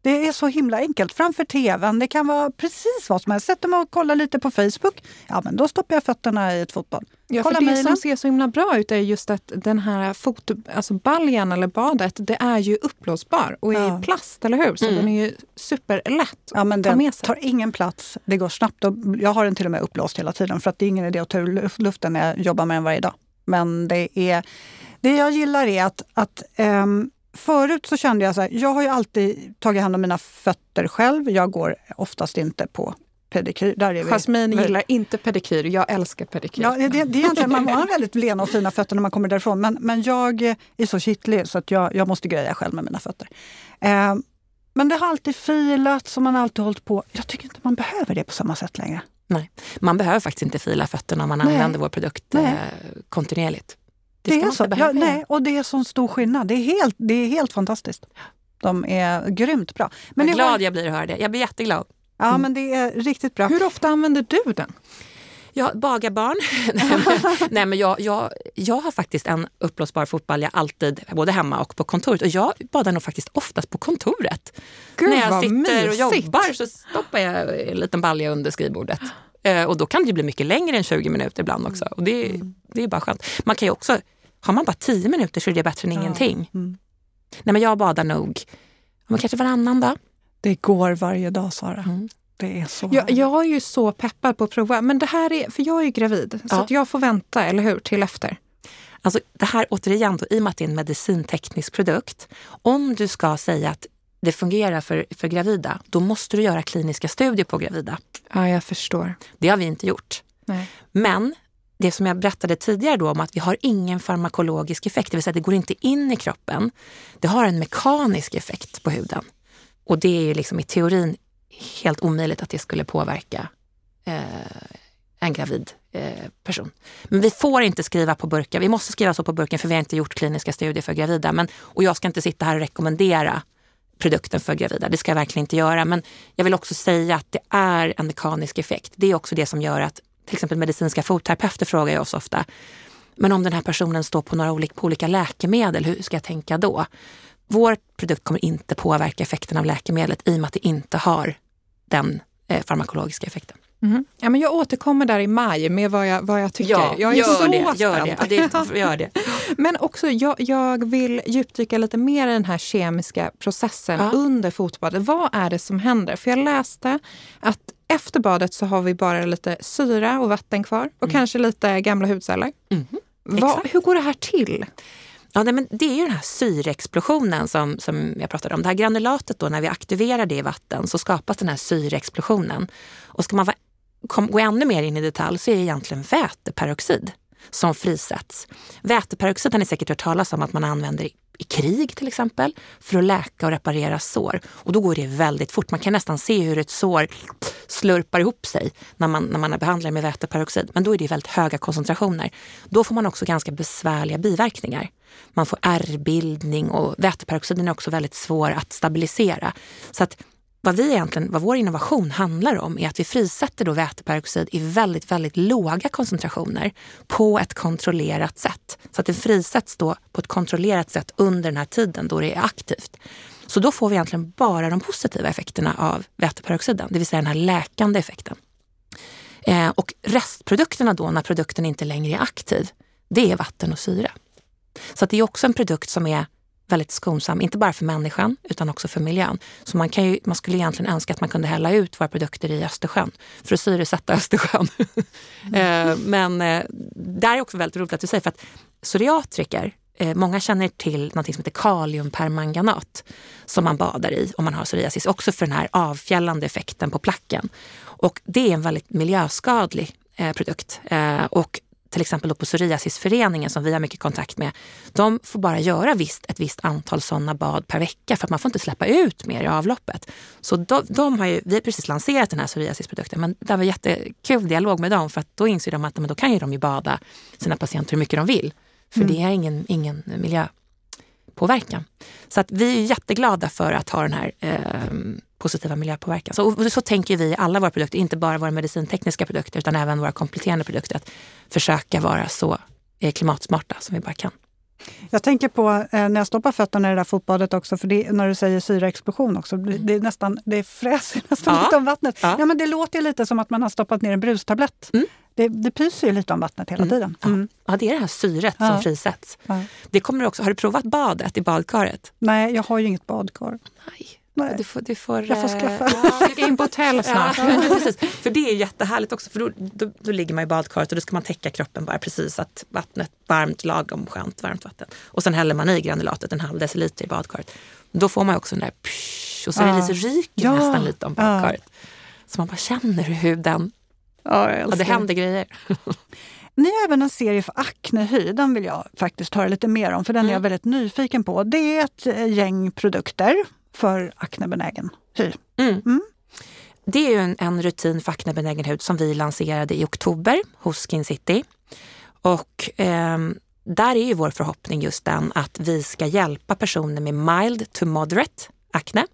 [0.02, 1.12] Det är så himla enkelt.
[1.12, 3.46] Framför tvn, det kan vara precis vad som helst.
[3.46, 6.72] Sätter mig och kollar lite på Facebook, ja men då stoppar jag fötterna i ett
[6.72, 7.04] fotbad.
[7.28, 10.14] Ja, för det som ser så himla bra ut är just att den här
[10.74, 13.98] alltså baljan eller badet, det är ju uppblåsbar och ja.
[13.98, 14.76] i plast, eller hur?
[14.76, 14.96] Så mm.
[14.96, 18.84] den är ju superlätt ja, men Den tar ingen plats, det går snabbt.
[19.20, 21.18] Jag har den till och med uppblåst hela tiden för att det är ingen idé
[21.18, 23.14] att ta ur luften när jag jobbar med den varje dag.
[23.44, 24.42] Men det är
[25.00, 28.82] det jag gillar är att, att um, Förut så kände jag så här, jag har
[28.82, 31.30] ju alltid tagit hand om mina fötter själv.
[31.30, 32.94] Jag går oftast inte på
[33.30, 33.74] pedikyr.
[33.76, 34.10] Där är vi.
[34.10, 36.62] Jasmine gillar inte pedikyr, jag älskar pedikyr.
[36.62, 39.28] Ja, det, det är egentligen, man har väldigt lena och fina fötter när man kommer
[39.28, 39.60] därifrån.
[39.60, 40.42] Men, men jag
[40.76, 43.28] är så kittlig så att jag, jag måste greja själv med mina fötter.
[43.80, 44.14] Eh,
[44.74, 47.02] men det har alltid filat som man alltid hållit på.
[47.12, 49.00] Jag tycker inte man behöver det på samma sätt längre.
[49.26, 51.54] Nej, man behöver faktiskt inte fila fötterna om man Nej.
[51.54, 52.52] använder vår produkt eh,
[53.08, 53.76] kontinuerligt.
[54.22, 54.66] Det, det är så.
[54.76, 56.46] Ja, nej, och det är så stor skillnad.
[56.46, 58.06] Det är helt, det är helt fantastiskt.
[58.62, 59.90] De är grymt bra.
[60.10, 60.58] Men Vad glad har...
[60.58, 61.16] jag blir att höra det.
[61.16, 61.86] Jag blir jätteglad.
[62.18, 62.42] Ja, mm.
[62.42, 63.46] men det är riktigt bra.
[63.46, 64.72] Hur ofta använder du den?
[65.52, 66.36] Jag bagar barn.
[67.50, 71.84] Nej, men jag, jag, jag har faktiskt en uppblåsbar fotbalja alltid, både hemma och på
[71.84, 72.22] kontoret.
[72.22, 74.60] Och jag badar nog faktiskt oftast på kontoret.
[74.96, 75.88] Gud, När jag sitter mysigt.
[75.88, 79.00] och jobbar så stoppar jag en liten balja under skrivbordet.
[79.42, 81.84] Eh, och då kan det bli mycket längre än 20 minuter ibland också.
[81.84, 82.54] Och det, mm.
[82.72, 83.22] Det är bara skönt.
[83.44, 83.98] Man kan ju också,
[84.40, 86.00] har man bara 10 minuter så är det bättre än ja.
[86.00, 86.50] ingenting.
[86.54, 86.78] Mm.
[87.42, 88.44] Nej, men jag badar nog
[89.10, 89.98] men kanske varannan dag.
[90.40, 91.82] Det går varje dag, Sara.
[91.82, 92.08] Mm.
[92.36, 94.82] Det är så jag, jag är ju så peppad på att prova.
[94.82, 97.78] Men det här är, för jag är gravid, så att jag får vänta, eller hur,
[97.78, 98.36] till efter.
[99.02, 102.28] Alltså det här återigen, då, i och med att det är en medicinteknisk produkt.
[102.62, 103.86] Om du ska säga att
[104.20, 107.98] det fungerar för, för gravida, då måste du göra kliniska studier på gravida.
[108.34, 109.14] Ja, jag förstår.
[109.38, 110.22] Det har vi inte gjort.
[110.44, 110.70] Nej.
[110.92, 111.34] Men
[111.80, 115.22] det som jag berättade tidigare då om att vi har ingen farmakologisk effekt, det vill
[115.22, 116.70] säga det går inte in i kroppen.
[117.18, 119.24] Det har en mekanisk effekt på huden.
[119.84, 121.16] Och det är ju liksom i teorin
[121.82, 123.48] helt omöjligt att det skulle påverka
[124.04, 124.20] eh,
[125.20, 126.70] en gravid eh, person.
[127.04, 128.60] Men vi får inte skriva på burken.
[128.60, 131.32] Vi måste skriva så på burken för vi har inte gjort kliniska studier för gravida.
[131.32, 133.42] Men, och jag ska inte sitta här och rekommendera
[133.98, 134.88] produkten för gravida.
[134.88, 135.84] Det ska jag verkligen inte göra.
[135.84, 136.02] Men
[136.36, 138.92] jag vill också säga att det är en mekanisk effekt.
[138.96, 142.44] Det är också det som gör att till exempel medicinska fotterapeuter frågar ju oss ofta.
[143.14, 146.22] Men om den här personen står på några olika, på olika läkemedel, hur ska jag
[146.22, 146.86] tänka då?
[147.48, 151.34] Vår produkt kommer inte påverka effekten av läkemedlet i och med att det inte har
[151.88, 153.56] den eh, farmakologiska effekten.
[153.82, 154.04] Mm.
[154.20, 156.70] Ja, men jag återkommer där i maj med vad jag, vad jag tycker.
[156.70, 158.16] Ja, jag är gör så det, gör det.
[158.28, 159.10] det, gör det.
[159.56, 164.10] men också, jag, jag, vill djupdyka lite mer i den här kemiska processen ja.
[164.10, 165.02] under fotbadet.
[165.02, 166.16] Vad är det som händer?
[166.16, 166.98] För jag läste
[167.40, 167.60] att
[167.90, 171.12] efter badet så har vi bara lite syra och vatten kvar och mm.
[171.12, 172.52] kanske lite gamla hudceller.
[172.70, 172.86] Mm.
[173.22, 174.66] Vad, hur går det här till?
[175.32, 178.62] Ja, men det är ju den här syreexplosionen som, som jag pratade om.
[178.62, 182.68] Det här granulatet, då, när vi aktiverar det i vatten så skapas den här syreexplosionen.
[183.02, 183.46] Och ska man
[184.08, 187.12] kom, gå ännu mer in i detalj så är det egentligen väteperoxid
[187.50, 188.46] som frisätts.
[188.82, 191.08] Väteperoxid har ni säkert hört talas om att man använder
[191.40, 194.40] i, krig till exempel för att läka och reparera sår.
[194.46, 195.70] Och då går det väldigt fort.
[195.70, 197.06] Man kan nästan se hur ett sår
[197.68, 200.70] slurpar ihop sig när man, när man behandlar med väteperoxid.
[200.74, 202.30] Men då är det väldigt höga koncentrationer.
[202.68, 204.90] Då får man också ganska besvärliga biverkningar.
[205.32, 209.52] Man får ärrbildning och väteperoxiden är också väldigt svår att stabilisera.
[209.90, 210.16] Så att
[210.60, 214.58] vad, vi egentligen, vad vår innovation handlar om är att vi frisätter då väteperoxid i
[214.58, 216.72] väldigt, väldigt låga koncentrationer
[217.06, 218.78] på ett kontrollerat sätt.
[218.90, 222.34] Så att det frisätts då på ett kontrollerat sätt under den här tiden då det
[222.34, 222.96] är aktivt.
[223.46, 227.26] Så då får vi egentligen bara de positiva effekterna av väteperoxiden, det vill säga den
[227.26, 228.36] här läkande effekten.
[229.42, 232.70] Eh, och restprodukterna då, när produkten inte längre är aktiv,
[233.08, 234.10] det är vatten och syre.
[234.94, 236.26] Så det är också en produkt som är
[236.70, 239.38] väldigt skonsam, inte bara för människan utan också för miljön.
[239.64, 242.50] Så man, kan ju, man skulle egentligen önska att man kunde hälla ut våra produkter
[242.50, 243.10] i Östersjön
[243.44, 244.68] för att syresätta Östersjön.
[245.54, 246.00] Mm.
[246.04, 248.40] Men eh, det är också väldigt roligt att du säger, för att
[248.82, 253.04] psoriatriker, eh, många känner till något som heter kaliumpermanganat
[253.46, 256.98] som man badar i om man har psoriasis, också för den här avfjällande effekten på
[256.98, 257.48] placken.
[257.82, 259.94] Och det är en väldigt miljöskadlig
[260.34, 260.80] produkt.
[261.30, 264.50] och till exempel då på psoriasisföreningen som vi har mycket kontakt med,
[264.92, 268.38] de får bara göra visst, ett visst antal sådana bad per vecka för att man
[268.38, 270.10] får inte släppa ut mer i avloppet.
[270.40, 273.64] Så de, de har ju, vi har precis lanserat den här psoriasisprodukten men det var
[273.64, 276.52] jättekul dialog med dem för att då inser de att men då kan ju de
[276.52, 276.98] ju bada
[277.38, 278.54] sina patienter hur mycket de vill.
[278.90, 279.14] För mm.
[279.14, 280.02] det är ingen, ingen
[281.30, 281.84] miljöpåverkan.
[282.28, 284.58] Så att vi är jätteglada för att ha den här eh,
[285.38, 286.34] positiva miljöpåverkan.
[286.34, 289.98] Så, så tänker vi i alla våra produkter, inte bara våra medicintekniska produkter utan även
[289.98, 291.10] våra kompletterande produkter, att
[291.50, 292.58] försöka vara så
[293.00, 294.30] eh, klimatsmarta som vi bara kan.
[295.10, 298.12] Jag tänker på eh, när jag stoppar fötterna i det där fotbadet också, för det,
[298.12, 301.62] när du säger syraexplosion också, det, är nästan, det fräser nästan ja.
[301.62, 302.18] lite om vattnet.
[302.22, 302.36] Ja.
[302.38, 302.46] ja.
[302.46, 304.90] men det låter lite som att man har stoppat ner en brustablett.
[304.92, 305.06] Mm.
[305.34, 306.90] Det, det pyser ju lite om vattnet hela mm.
[306.90, 307.16] tiden.
[307.24, 307.48] Mm.
[307.66, 307.72] Ja.
[307.72, 307.76] ja.
[307.76, 308.68] det är det här syret ja.
[308.68, 309.38] som frisätts.
[309.90, 312.12] Det kommer också, har du provat badet i badkaret?
[312.18, 313.58] Nej, jag har ju inget badkar.
[313.86, 314.20] Nej.
[314.34, 314.54] Nej.
[314.56, 315.88] Du får, du får, jag får skaffa.
[316.36, 317.38] Ja, in på hotell snart.
[317.38, 317.96] Ja, precis.
[317.96, 321.00] För det är jättehärligt också, för då, då, då, ligger man i badkaret och då
[321.00, 324.88] ska man täcka kroppen bara precis så att vattnet, varmt, lagom skönt varmt vatten.
[325.06, 327.50] Och sen häller man i granulatet en halv deciliter i badkaret.
[327.92, 330.54] Då får man också den där psh, och så är det lite ryker ja.
[330.54, 331.62] nästan lite om badkaret.
[331.64, 331.72] Ja.
[332.26, 333.72] Så man bara känner hur huden,
[334.22, 335.46] ja, ja det händer grejer.
[336.54, 340.04] Ni har även en serie för aknehy, den vill jag faktiskt höra lite mer om,
[340.04, 340.30] för den mm.
[340.30, 341.44] är jag väldigt nyfiken på.
[341.44, 343.36] Det är ett eh, gäng produkter
[343.74, 345.32] för aknebenägen hy.
[345.56, 345.82] Mm.
[345.86, 346.02] Mm.
[346.84, 350.86] Det är ju en, en rutin för aknebenägen hud som vi lanserade i oktober hos
[350.86, 351.44] Skin City.
[352.22, 353.18] Och eh,
[353.64, 357.86] där är ju vår förhoppning just den att vi ska hjälpa personer med mild to
[357.86, 359.06] moderate akne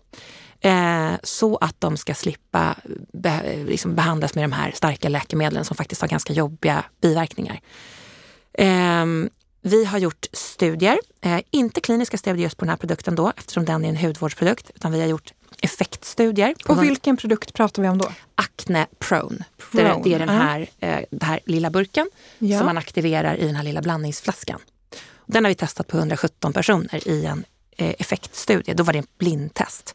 [0.61, 2.75] eh, så att de ska slippa
[3.13, 7.61] be, liksom behandlas med de här starka läkemedlen som faktiskt har ganska jobbiga biverkningar.
[8.53, 9.07] Eh,
[9.63, 13.65] vi har gjort studier, eh, inte kliniska studier just på den här produkten då eftersom
[13.65, 16.55] den är en hudvårdsprodukt, utan vi har gjort effektstudier.
[16.67, 18.13] Och vilken produkt pratar vi om då?
[18.35, 19.45] Acne Prone.
[19.73, 20.01] Prone.
[20.05, 22.59] Det, är den här, eh, den här lilla burken ja.
[22.59, 24.61] som man aktiverar i den här lilla blandningsflaskan.
[25.27, 27.45] Den har vi testat på 117 personer i en
[27.77, 28.75] eh, effektstudie.
[28.75, 29.95] Då var det en blindtest.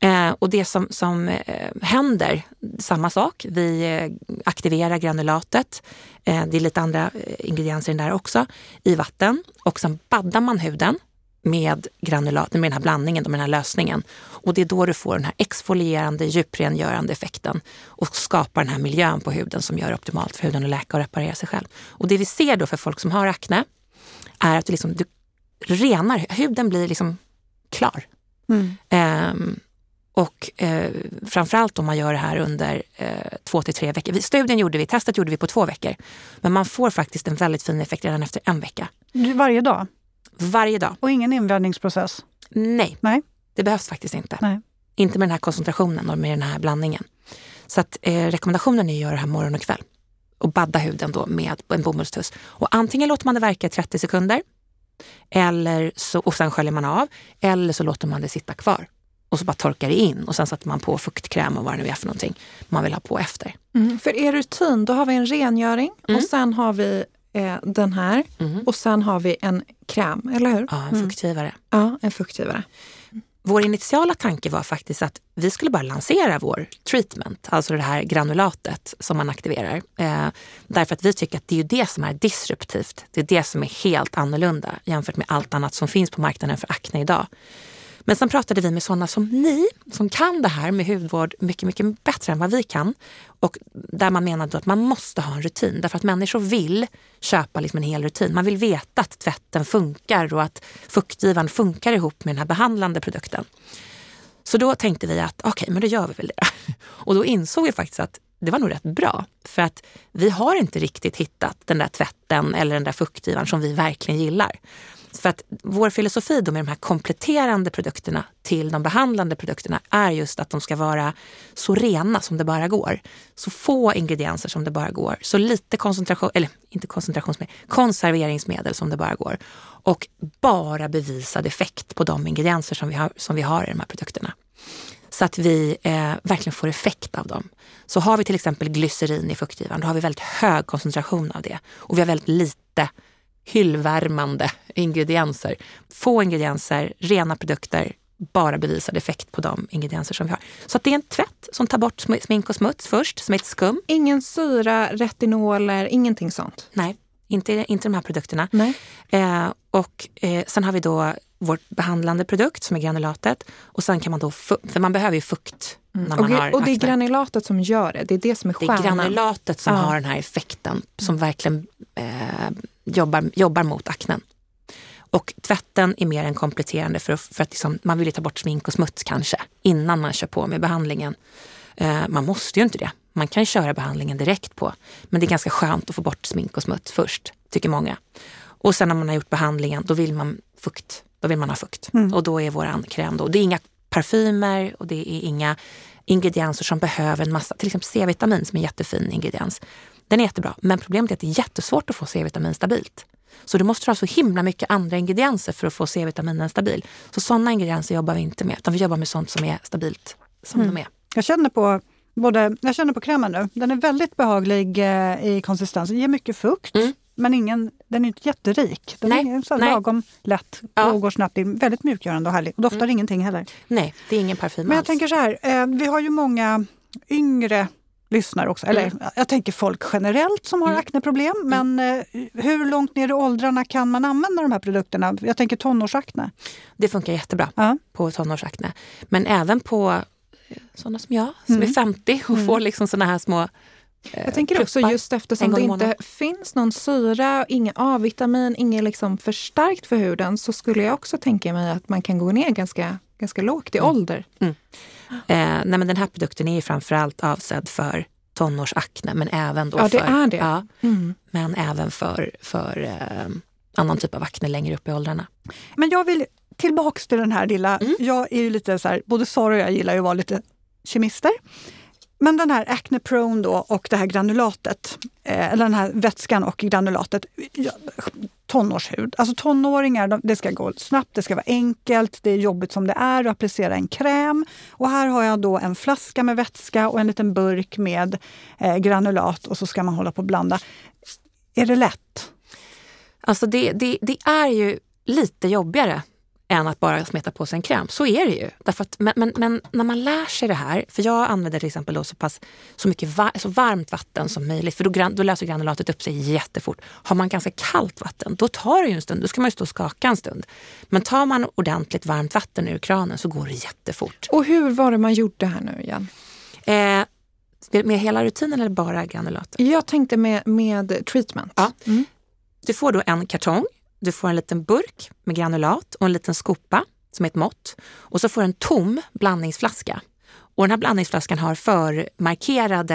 [0.00, 2.42] Eh, och det som, som eh, händer,
[2.78, 3.46] samma sak.
[3.48, 5.82] Vi eh, aktiverar granulatet.
[6.24, 8.46] Eh, det är lite andra eh, ingredienser där också,
[8.84, 9.44] i vatten.
[9.64, 10.98] Och sen baddar man huden
[11.42, 14.02] med granulat, med den här blandningen, med den här lösningen.
[14.20, 18.80] Och det är då du får den här exfolierande, djuprengörande effekten och skapar den här
[18.80, 21.66] miljön på huden som gör det optimalt för huden att läka och reparera sig själv.
[21.88, 23.64] Och det vi ser då för folk som har akne
[24.38, 25.04] är att du, liksom, du
[25.74, 27.18] renar, huden blir liksom
[27.70, 28.06] klar.
[28.48, 28.76] Mm.
[29.32, 29.60] Um,
[30.12, 30.90] och eh,
[31.26, 33.08] framförallt om man gör det här under eh,
[33.44, 34.20] två till tre veckor.
[34.20, 35.94] Studien gjorde vi, testet gjorde vi på två veckor.
[36.40, 38.88] Men man får faktiskt en väldigt fin effekt redan efter en vecka.
[39.34, 39.86] Varje dag?
[40.38, 40.96] Varje dag.
[41.00, 42.24] Och ingen invänjningsprocess?
[42.48, 43.22] Nej, Nej,
[43.54, 44.38] det behövs faktiskt inte.
[44.40, 44.60] Nej.
[44.96, 47.04] Inte med den här koncentrationen och med den här blandningen.
[47.66, 49.82] Så att, eh, rekommendationen är att göra det här morgon och kväll.
[50.38, 52.32] Och badda huden då med en bomullstuss.
[52.38, 54.42] Och antingen låter man det verka i 30 sekunder
[55.30, 57.08] eller så, och sen sköljer man av.
[57.40, 58.86] Eller så låter man det sitta kvar
[59.30, 61.82] och så bara torkar det in och sen sätter man på fuktkräm och vad det
[61.82, 62.34] nu är för någonting
[62.68, 63.54] man vill ha på efter.
[63.74, 63.98] Mm.
[63.98, 66.18] För er rutin, då har vi en rengöring mm.
[66.18, 68.60] och sen har vi eh, den här mm.
[68.66, 70.68] och sen har vi en kräm, eller hur?
[70.70, 71.02] Ja, en mm.
[71.02, 71.54] fuktgivare.
[71.70, 72.62] Ja, en fuktgivare.
[73.42, 78.02] Vår initiala tanke var faktiskt att vi skulle bara lansera vår treatment, alltså det här
[78.02, 79.82] granulatet som man aktiverar.
[79.98, 80.26] Eh,
[80.66, 83.04] därför att vi tycker att det är det som är disruptivt.
[83.10, 86.56] Det är det som är helt annorlunda jämfört med allt annat som finns på marknaden
[86.56, 87.26] för akne idag.
[88.00, 91.62] Men sen pratade vi med sådana som ni, som kan det här med hudvård mycket,
[91.62, 92.94] mycket bättre än vad vi kan.
[93.40, 95.80] Och där man menade att man måste ha en rutin.
[95.80, 96.86] Därför att människor vill
[97.20, 98.34] köpa liksom en hel rutin.
[98.34, 103.00] Man vill veta att tvätten funkar och att fuktgivaren funkar ihop med den här behandlande
[103.00, 103.44] produkten.
[104.44, 106.74] Så då tänkte vi att okej, okay, men då gör vi väl det.
[106.82, 109.24] Och då insåg vi faktiskt att det var nog rätt bra.
[109.44, 109.82] För att
[110.12, 114.20] vi har inte riktigt hittat den där tvätten eller den där fuktgivaren som vi verkligen
[114.20, 114.58] gillar.
[115.12, 120.10] För att vår filosofi då med de här kompletterande produkterna till de behandlande produkterna är
[120.10, 121.12] just att de ska vara
[121.54, 123.00] så rena som det bara går.
[123.34, 125.18] Så få ingredienser som det bara går.
[125.22, 129.38] Så lite koncentration, eller inte koncentrationsmedel, konserveringsmedel som det bara går.
[129.82, 130.08] Och
[130.40, 133.86] bara bevisad effekt på de ingredienser som vi har, som vi har i de här
[133.86, 134.34] produkterna.
[135.10, 137.48] Så att vi eh, verkligen får effekt av dem.
[137.86, 141.42] Så har vi till exempel glycerin i fuktgivaren, då har vi väldigt hög koncentration av
[141.42, 141.58] det.
[141.76, 142.88] Och vi har väldigt lite
[143.50, 145.54] hyllvärmande ingredienser.
[145.92, 147.92] Få ingredienser, rena produkter,
[148.32, 150.40] bara bevisad effekt på de ingredienser som vi har.
[150.66, 153.80] Så det är en tvätt som tar bort smink och smuts först, som ett skum.
[153.86, 156.68] Ingen syra, retinoler, ingenting sånt?
[156.72, 156.96] Nej,
[157.28, 158.48] inte, inte de här produkterna.
[158.50, 158.74] Nej.
[159.08, 163.44] Eh, och eh, sen har vi då vår behandlande produkt som är granulatet.
[163.60, 166.08] Och sen kan man då, för man behöver ju fukt mm.
[166.08, 168.50] när man och, har Och det är granulatet som gör det, det är det som
[168.50, 168.82] är stjärnan.
[168.82, 169.80] Det är granulatet som ja.
[169.80, 172.04] har den här effekten som verkligen eh,
[172.96, 174.20] jobbar, jobbar mot aknen.
[175.10, 178.68] Och tvätten är mer en kompletterande för, för att liksom, man vill ta bort smink
[178.68, 181.14] och smuts kanske innan man kör på med behandlingen.
[181.76, 182.90] Eh, man måste ju inte det.
[183.12, 184.72] Man kan köra behandlingen direkt på.
[185.04, 187.96] Men det är ganska skönt att få bort smink och smuts först, tycker många.
[188.40, 191.04] Och sen när man har gjort behandlingen, då vill man fukt.
[191.20, 191.94] Då vill man ha fukt.
[191.94, 192.14] Mm.
[192.14, 195.56] Och då är våran kräm då, det är inga parfymer och det är inga
[196.04, 199.60] ingredienser som behöver en massa, till exempel C-vitamin som är en jättefin ingrediens.
[200.10, 203.06] Den är jättebra, men problemet är att det är jättesvårt att få C-vitamin stabilt.
[203.44, 206.84] Så du måste ha så himla mycket andra ingredienser för att få C-vitaminen stabil.
[207.10, 210.16] Så sådana ingredienser jobbar vi inte med, utan vi jobbar med sånt som är stabilt
[210.42, 210.74] som mm.
[210.74, 210.88] de är.
[211.14, 211.80] Jag känner på
[212.14, 216.36] både, jag känner på krämen nu, den är väldigt behaglig eh, i konsistensen, ger mycket
[216.36, 216.76] fukt.
[216.76, 216.92] Mm.
[217.14, 218.96] Men ingen, den är inte jätterik.
[219.00, 219.70] Den nej, är så nej.
[219.70, 220.92] lagom lätt ja.
[220.92, 221.56] och går snabbt in.
[221.56, 222.54] Väldigt mjukgörande och härlig.
[222.56, 222.90] Och doftar mm.
[222.90, 223.46] ingenting heller.
[223.68, 224.86] Nej, det är ingen parfym Men jag alls.
[224.86, 226.64] tänker så här, eh, vi har ju många
[227.08, 227.68] yngre
[228.10, 228.66] lyssnar också.
[228.66, 228.98] Eller mm.
[229.16, 230.80] jag tänker folk generellt som har mm.
[230.80, 231.34] akneproblem.
[231.44, 232.04] Men mm.
[232.34, 235.16] hur långt ner i åldrarna kan man använda de här produkterna?
[235.20, 236.30] Jag tänker tonårsakne.
[236.76, 237.78] Det funkar jättebra ja.
[237.92, 238.72] på tonårsakne.
[239.02, 240.02] Men även på
[240.48, 241.68] eh, sådana som jag, som mm.
[241.68, 242.46] är 50 och mm.
[242.46, 243.48] får liksom såna här små eh,
[244.24, 249.86] jag tänker också just eftersom det inte finns någon syra, inga A-vitamin, inget liksom förstärkt
[249.86, 253.42] för huden så skulle jag också tänka mig att man kan gå ner ganska, ganska
[253.42, 253.90] lågt i mm.
[253.90, 254.24] ålder.
[254.38, 254.54] Mm.
[255.10, 259.78] Eh, nej men den här produkten är ju framförallt avsedd för tonårsakne men även då
[259.78, 260.36] ja, för, det är det.
[260.36, 261.14] Ja, mm.
[261.30, 263.28] Men även för, för eh,
[263.76, 265.26] annan typ av akne längre upp i åldrarna.
[265.76, 266.24] Men jag vill
[266.56, 267.96] tillbaks till den här lilla, mm.
[267.98, 270.42] jag är ju lite så här, både Sara och jag gillar ju att vara lite
[270.84, 271.30] kemister.
[272.22, 276.44] Men den här acne prone då och det här granulatet, eh, eller den här vätskan
[276.44, 277.26] och granulatet,
[278.46, 279.14] tonårshud.
[279.18, 282.92] Alltså tonåringar, det ska gå snabbt, det ska vara enkelt, det är jobbigt som det
[282.92, 284.46] är att applicera en kräm.
[284.70, 288.18] Och här har jag då en flaska med vätska och en liten burk med
[288.58, 290.58] eh, granulat och så ska man hålla på och blanda.
[291.54, 292.30] Är det lätt?
[293.20, 296.02] Alltså det, det, det är ju lite jobbigare
[296.50, 297.88] än att bara smeta på sig en kräm.
[297.88, 298.50] Så är det ju.
[298.64, 301.66] Därför att, men, men, men, när man lär sig det här, för jag använder till
[301.66, 302.40] exempel då så pass
[302.76, 306.32] så mycket va, så varmt vatten som möjligt, för då, då löser granulatet upp sig
[306.32, 306.80] jättefort.
[306.84, 309.50] Har man ganska kallt vatten, då tar det ju en stund, då ska man ju
[309.50, 310.46] stå och skaka en stund.
[310.82, 314.28] Men tar man ordentligt varmt vatten ur kranen så går det jättefort.
[314.30, 316.08] Och hur var det man gjorde här nu igen?
[316.64, 319.60] Eh, med hela rutinen eller bara granulatet?
[319.60, 321.52] Jag tänkte med, med treatment.
[321.56, 321.72] Ja.
[321.84, 322.04] Mm.
[322.66, 323.66] Du får då en kartong
[324.00, 327.76] du får en liten burk med granulat och en liten skopa som är ett mått.
[327.92, 330.00] Och så får du en tom blandningsflaska.
[330.54, 332.94] Och den här blandningsflaskan har förmarkerade,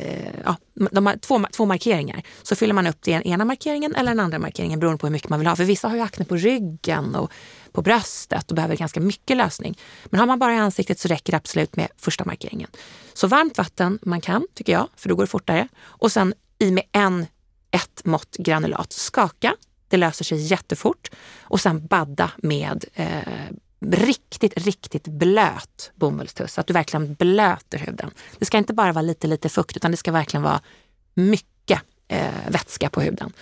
[0.00, 0.56] eh, ja,
[0.90, 2.22] de har två, två markeringar.
[2.42, 5.28] Så fyller man upp den ena markeringen eller den andra markeringen beroende på hur mycket
[5.28, 5.56] man vill ha.
[5.56, 7.32] För vissa har ju akne på ryggen och
[7.72, 9.78] på bröstet och behöver ganska mycket lösning.
[10.04, 12.70] Men har man bara i ansiktet så räcker det absolut med första markeringen.
[13.14, 15.68] Så varmt vatten man kan, tycker jag, för då går det fortare.
[15.82, 17.26] Och sen i med en,
[17.70, 18.92] ett mått granulat.
[18.92, 19.54] Skaka
[19.88, 21.10] det löser sig jättefort.
[21.40, 23.50] Och sen badda med eh,
[23.90, 26.52] riktigt, riktigt blöt bomullstuss.
[26.52, 28.10] Så att du verkligen blöter huden.
[28.38, 30.60] Det ska inte bara vara lite, lite fukt utan det ska verkligen vara
[31.14, 33.32] mycket eh, vätska på huden.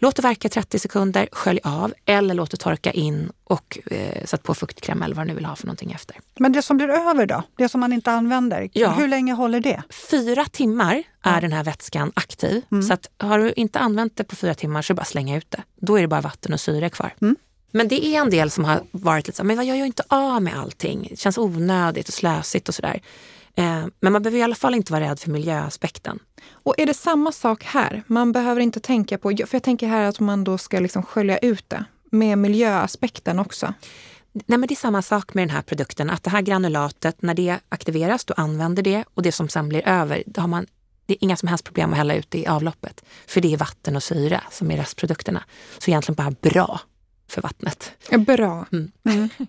[0.00, 4.42] Låt det verka 30 sekunder, skölj av eller låt det torka in och eh, sätt
[4.42, 6.16] på fuktkräm eller vad du nu vill ha för någonting efter.
[6.38, 7.42] Men det som blir över då?
[7.56, 8.90] Det som man inte använder, ja.
[8.90, 9.82] hur länge håller det?
[10.10, 11.40] Fyra timmar är ja.
[11.40, 12.62] den här vätskan aktiv.
[12.70, 12.82] Mm.
[12.82, 15.62] Så att har du inte använt det på fyra timmar så bara slänga ut det.
[15.76, 17.14] Då är det bara vatten och syre kvar.
[17.20, 17.36] Mm.
[17.70, 20.42] Men det är en del som har varit lite så men jag gör inte av
[20.42, 21.06] med allting.
[21.10, 23.00] Det känns onödigt och slösigt och sådär.
[23.58, 26.18] Eh, men man behöver i alla fall inte vara rädd för miljöaspekten.
[26.50, 28.02] Och är det samma sak här?
[28.06, 31.38] Man behöver inte tänka på, för jag tänker här att man då ska liksom skölja
[31.38, 33.74] ut det med miljöaspekten också.
[34.32, 37.34] Nej, men det är samma sak med den här produkten, att det här granulatet, när
[37.34, 40.66] det aktiveras, då använder det och det som sen blir över, då har man
[41.06, 43.04] det är inga som helst problem att hälla ut det i avloppet.
[43.26, 45.44] För det är vatten och syre som är restprodukterna.
[45.78, 46.80] Så egentligen bara bra
[47.28, 47.92] för vattnet.
[48.26, 48.66] Bra.
[48.72, 48.90] Mm.
[49.04, 49.28] Mm.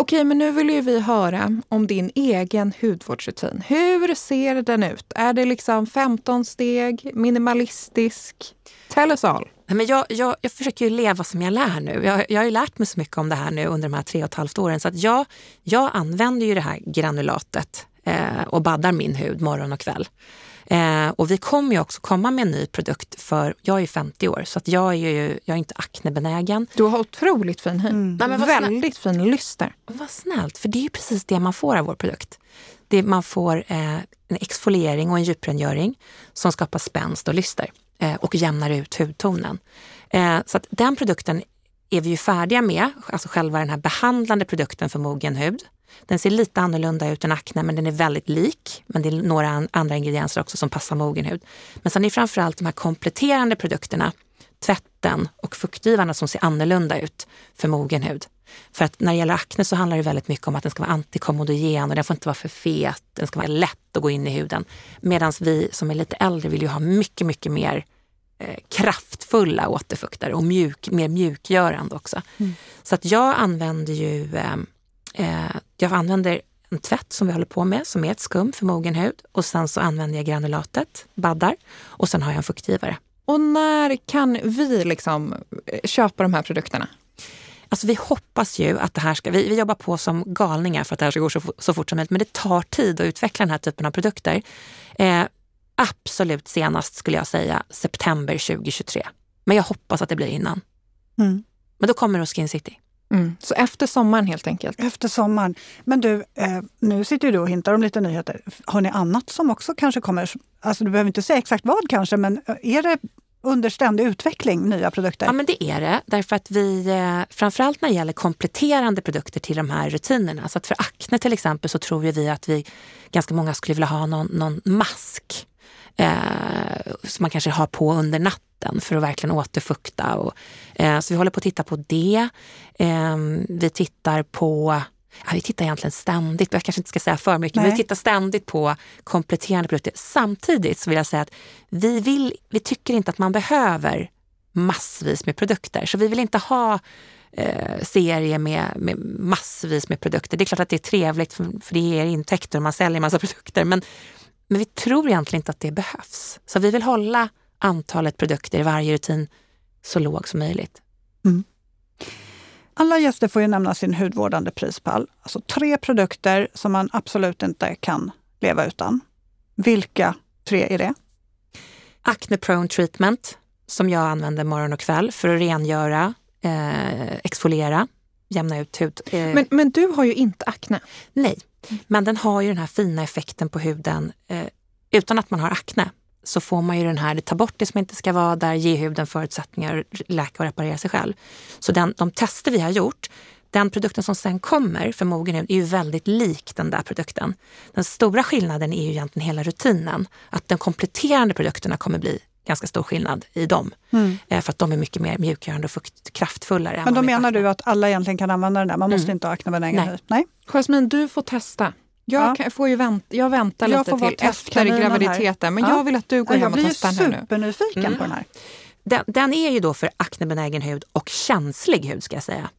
[0.00, 3.62] Okej, men nu vill ju vi höra om din egen hudvårdsrutin.
[3.66, 5.12] Hur ser den ut?
[5.14, 8.36] Är det liksom 15 steg, minimalistisk?
[8.88, 9.48] Tell us all.
[9.66, 12.00] Men jag, jag, jag försöker ju leva som jag lär nu.
[12.04, 14.02] Jag, jag har ju lärt mig så mycket om det här nu under de här
[14.02, 14.80] tre och ett halvt åren.
[14.80, 15.24] Så att jag,
[15.62, 20.08] jag använder ju det här granulatet eh, och baddar min hud morgon och kväll.
[20.70, 24.28] Eh, och vi kommer ju också komma med en ny produkt för, jag är 50
[24.28, 26.66] år så att jag är ju jag är inte aknebenägen.
[26.74, 27.88] Du har otroligt fin hy.
[27.88, 28.16] Mm.
[28.16, 29.74] Nej, Väldigt fin lyster.
[29.86, 32.38] Vad snällt, för det är ju precis det man får av vår produkt.
[32.88, 33.94] Det, man får eh,
[34.28, 35.98] en exfoliering och en djuprengöring
[36.32, 39.58] som skapar spänst och lyster eh, och jämnar ut hudtonen.
[40.10, 41.42] Eh, så att den produkten
[41.90, 45.62] är vi ju färdiga med, alltså själva den här behandlande produkten för mogen hud.
[46.06, 48.84] Den ser lite annorlunda ut än akne, men den är väldigt lik.
[48.86, 51.44] Men det är några andra ingredienser också som passar mogen hud.
[51.74, 54.12] Men sen är det framförallt de här kompletterande produkterna,
[54.60, 58.26] tvätten och fuktgivarna som ser annorlunda ut för mogen hud.
[58.72, 60.82] För att när det gäller akne så handlar det väldigt mycket om att den ska
[60.82, 63.02] vara antikomodogen och den får inte vara för fet.
[63.12, 64.64] Den ska vara lätt att gå in i huden.
[65.00, 67.84] Medan vi som är lite äldre vill ju ha mycket, mycket mer
[68.38, 72.22] eh, kraftfulla återfuktare och mjuk, mer mjukgörande också.
[72.36, 72.54] Mm.
[72.82, 74.24] Så att jag använder ju
[75.18, 76.40] eh, jag använder
[76.70, 79.44] en tvätt som vi håller på med som är ett skum för mogen hud och
[79.44, 82.96] sen så använder jag granulatet, baddar och sen har jag en fuktgivare.
[83.24, 85.34] Och när kan vi liksom
[85.66, 86.88] eh, köpa de här produkterna?
[87.68, 90.94] Alltså vi hoppas ju att det här ska, vi, vi jobbar på som galningar för
[90.94, 93.06] att det här ska gå så, så fort som möjligt, men det tar tid att
[93.06, 94.42] utveckla den här typen av produkter.
[94.98, 95.22] Eh,
[95.74, 99.06] absolut senast skulle jag säga september 2023.
[99.44, 100.60] Men jag hoppas att det blir innan.
[101.18, 101.44] Mm.
[101.78, 102.80] Men då kommer det hos Skin City.
[103.10, 103.36] Mm.
[103.40, 104.80] Så efter sommaren helt enkelt?
[104.80, 105.54] Efter sommaren.
[105.84, 108.40] Men du, eh, nu sitter du och hintar om lite nyheter.
[108.64, 110.30] Har ni annat som också kanske kommer?
[110.60, 112.98] Alltså du behöver inte säga exakt vad kanske, men eh, är det
[113.42, 115.26] under ständig utveckling, nya produkter?
[115.26, 116.00] Ja, men det är det.
[116.06, 120.48] Därför att vi, eh, framförallt när det gäller kompletterande produkter till de här rutinerna.
[120.48, 122.64] Så att för akne till exempel så tror vi att vi,
[123.10, 125.46] ganska många skulle vilja ha någon, någon mask
[127.04, 130.14] som man kanske har på under natten för att verkligen återfukta.
[130.14, 130.32] Och,
[130.74, 132.28] eh, så vi håller på att titta på det.
[132.78, 133.16] Eh,
[133.48, 134.82] vi tittar på
[135.24, 137.64] Ja, vi tittar egentligen ständigt, jag kanske inte ska säga för mycket, Nej.
[137.64, 139.92] men vi tittar ständigt på kompletterande produkter.
[139.94, 141.30] Samtidigt så vill jag säga att
[141.68, 144.10] vi, vill, vi tycker inte att man behöver
[144.52, 145.86] massvis med produkter.
[145.86, 146.78] Så vi vill inte ha
[147.32, 150.36] eh, serie med, med, massvis med produkter.
[150.36, 153.00] Det är klart att det är trevligt för, för det ger intäkter och man säljer
[153.00, 153.64] massa produkter.
[153.64, 153.82] Men
[154.48, 156.40] men vi tror egentligen inte att det behövs.
[156.46, 157.28] Så vi vill hålla
[157.58, 159.28] antalet produkter i varje rutin
[159.82, 160.82] så låg som möjligt.
[161.24, 161.44] Mm.
[162.74, 165.06] Alla gäster får ju nämna sin hudvårdande prispall.
[165.22, 169.00] Alltså tre produkter som man absolut inte kan leva utan.
[169.54, 170.94] Vilka tre är det?
[172.02, 177.88] Acne Prone Treatment som jag använder morgon och kväll för att rengöra, eh, exfoliera,
[178.28, 179.00] jämna ut hud.
[179.06, 179.34] Eh.
[179.34, 180.80] Men, men du har ju inte akne.
[181.12, 181.38] Nej,
[181.86, 184.12] men den har ju den här fina effekten på huden.
[184.28, 184.46] Eh,
[184.90, 185.90] utan att man har akne
[186.22, 188.54] så får man ju den här, det tar bort det som inte ska vara där,
[188.54, 191.14] ger huden förutsättningar att läka och reparera sig själv.
[191.58, 193.10] Så den, de tester vi har gjort,
[193.50, 197.34] den produkten som sen kommer för mogen hud är ju väldigt lik den där produkten.
[197.74, 200.08] Den stora skillnaden är ju egentligen hela rutinen.
[200.30, 203.74] Att de kompletterande produkterna kommer bli ganska stor skillnad i dem.
[203.90, 204.18] Mm.
[204.28, 206.82] Eh, för att de är mycket mer mjukgörande och fukt, kraftfullare.
[206.84, 208.76] Men då menar du att alla egentligen kan använda den där?
[208.76, 209.16] Man måste mm.
[209.16, 209.98] inte ha aknebenägen hy?
[210.06, 210.26] Nej.
[210.46, 211.72] Jasmin, du får testa.
[212.04, 212.50] Jag, ja.
[212.50, 215.76] får ju vänta, jag väntar jag lite till efter graviditeten, men ja.
[215.76, 217.16] jag vill att du går ja, hem och testar den här nu.
[217.28, 217.98] Jag blir supernyfiken mm.
[217.98, 218.24] på den här.
[218.84, 222.50] Den, den, är ju då för aknebenägen hud och känslig hud ska jag säga.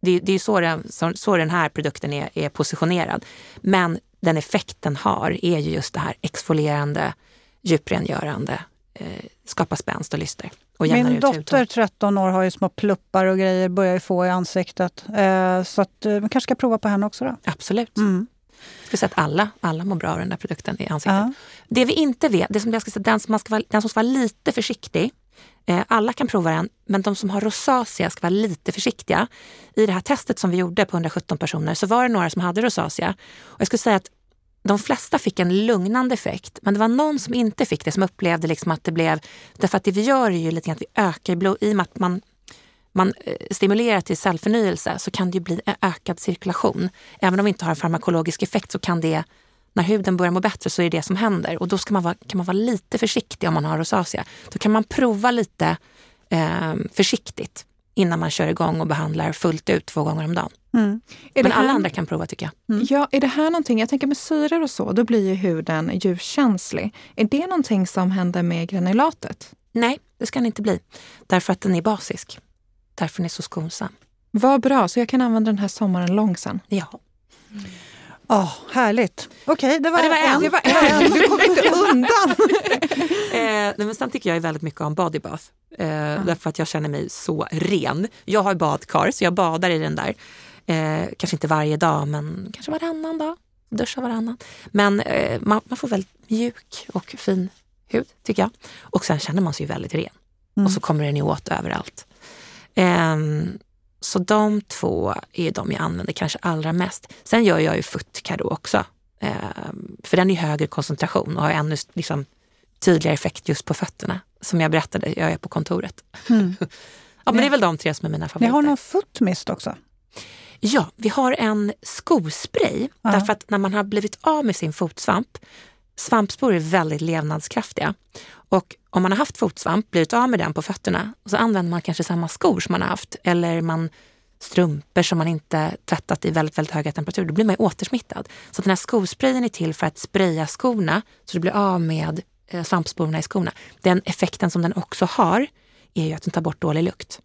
[0.00, 3.24] Det, det är så den, så, så den här produkten är, är positionerad.
[3.56, 7.14] Men den effekt den har är ju just det här exfolierande,
[7.62, 8.60] djuprengörande
[8.94, 9.06] eh,
[9.44, 10.50] skapa spänst och lyster.
[10.78, 14.28] Och Min dotter, 13 år, har ju små pluppar och grejer, börjar ju få i
[14.28, 15.04] ansiktet.
[15.16, 17.36] Eh, så att, eh, man kanske ska prova på henne också då?
[17.44, 17.96] Absolut.
[17.96, 18.26] Mm.
[18.80, 21.14] Jag skulle säga att alla, alla mår bra av den där produkten i ansiktet.
[21.14, 21.32] Ja.
[21.68, 23.82] Det vi inte vet, det som jag ska säga, den, som man ska vara, den
[23.82, 25.10] som ska vara lite försiktig,
[25.66, 29.26] eh, alla kan prova den, men de som har rosacea ska vara lite försiktiga.
[29.76, 32.42] I det här testet som vi gjorde på 117 personer så var det några som
[32.42, 33.14] hade rosacea.
[33.42, 34.10] Och jag skulle säga att
[34.68, 38.02] de flesta fick en lugnande effekt, men det var någon som inte fick det, som
[38.02, 39.20] upplevde liksom att det blev...
[39.56, 41.76] Därför att det vi gör är ju lite grann att vi ökar blod, i och
[41.76, 42.20] med att man,
[42.92, 46.88] man eh, stimulerar till cellförnyelse så kan det ju bli ökad cirkulation.
[47.20, 49.24] Även om vi inte har en farmakologisk effekt så kan det,
[49.72, 51.62] när huden börjar må bättre så är det det som händer.
[51.62, 54.24] Och då ska man vara, kan man vara lite försiktig om man har rosacea.
[54.52, 55.76] Då kan man prova lite
[56.28, 60.50] eh, försiktigt innan man kör igång och behandlar fullt ut två gånger om dagen.
[60.74, 61.00] Mm.
[61.34, 62.82] Men alla andra kan prova tycker jag.
[62.90, 65.90] Ja, är det här någonting, jag tänker med syror och så, då blir ju huden
[66.02, 66.94] ljuskänslig.
[67.16, 69.54] Är det någonting som händer med granulatet?
[69.72, 70.80] Nej, det ska den inte bli.
[71.26, 72.38] Därför att den är basisk.
[72.94, 73.92] Därför den är så skonsam.
[74.30, 76.60] Vad bra, så jag kan använda den här sommaren lång sen.
[76.68, 77.00] Ja.
[78.28, 79.28] Oh, härligt.
[79.44, 80.34] Okej, det var, Ja, det var en.
[80.34, 80.40] en.
[80.40, 82.36] Det var en, du kommer inte undan!
[83.32, 85.42] Eh, men sen tycker jag väldigt mycket om bodybath.
[85.78, 88.08] Eh, Därför att jag känner mig så ren.
[88.24, 90.14] Jag har badkar så jag badar i den där.
[90.66, 93.36] Eh, kanske inte varje dag men kanske varannan dag.
[93.70, 94.36] Duschar varannan.
[94.66, 97.48] Men eh, man, man får väldigt mjuk och fin
[97.88, 98.50] hud tycker jag.
[98.80, 100.14] Och sen känner man sig väldigt ren.
[100.64, 102.06] Och så kommer den ju åt överallt.
[102.74, 103.58] Ehm,
[104.04, 107.12] så de två är de jag använder kanske allra mest.
[107.24, 107.82] Sen gör jag ju
[108.38, 108.84] då också.
[109.20, 112.24] Ehm, för den är högre koncentration och har ännu liksom,
[112.78, 114.20] tydligare effekt just på fötterna.
[114.40, 116.04] Som jag berättade, jag är på kontoret.
[116.28, 118.52] ja, men det är väl de tre som är mina Ni favoriter.
[118.52, 119.76] har någon footmist också?
[120.60, 122.88] Ja, vi har en skospray.
[123.02, 123.10] Ja.
[123.10, 125.38] Därför att när man har blivit av med sin fotsvamp,
[125.96, 127.94] svampspor är väldigt levnadskraftiga.
[128.48, 131.70] Och om man har haft fotsvamp, blivit av med den på fötterna, och så använder
[131.70, 133.90] man kanske samma skor som man har haft, eller man
[134.38, 138.28] strumpor som man inte tvättat i väldigt, väldigt höga temperaturer, då blir man ju återsmittad.
[138.50, 142.22] Så den här skosprayen är till för att spraya skorna så du blir av med
[142.46, 143.52] eh, svampsporerna i skorna.
[143.80, 145.46] Den effekten som den också har
[145.94, 147.20] är ju att den tar bort dålig lukt.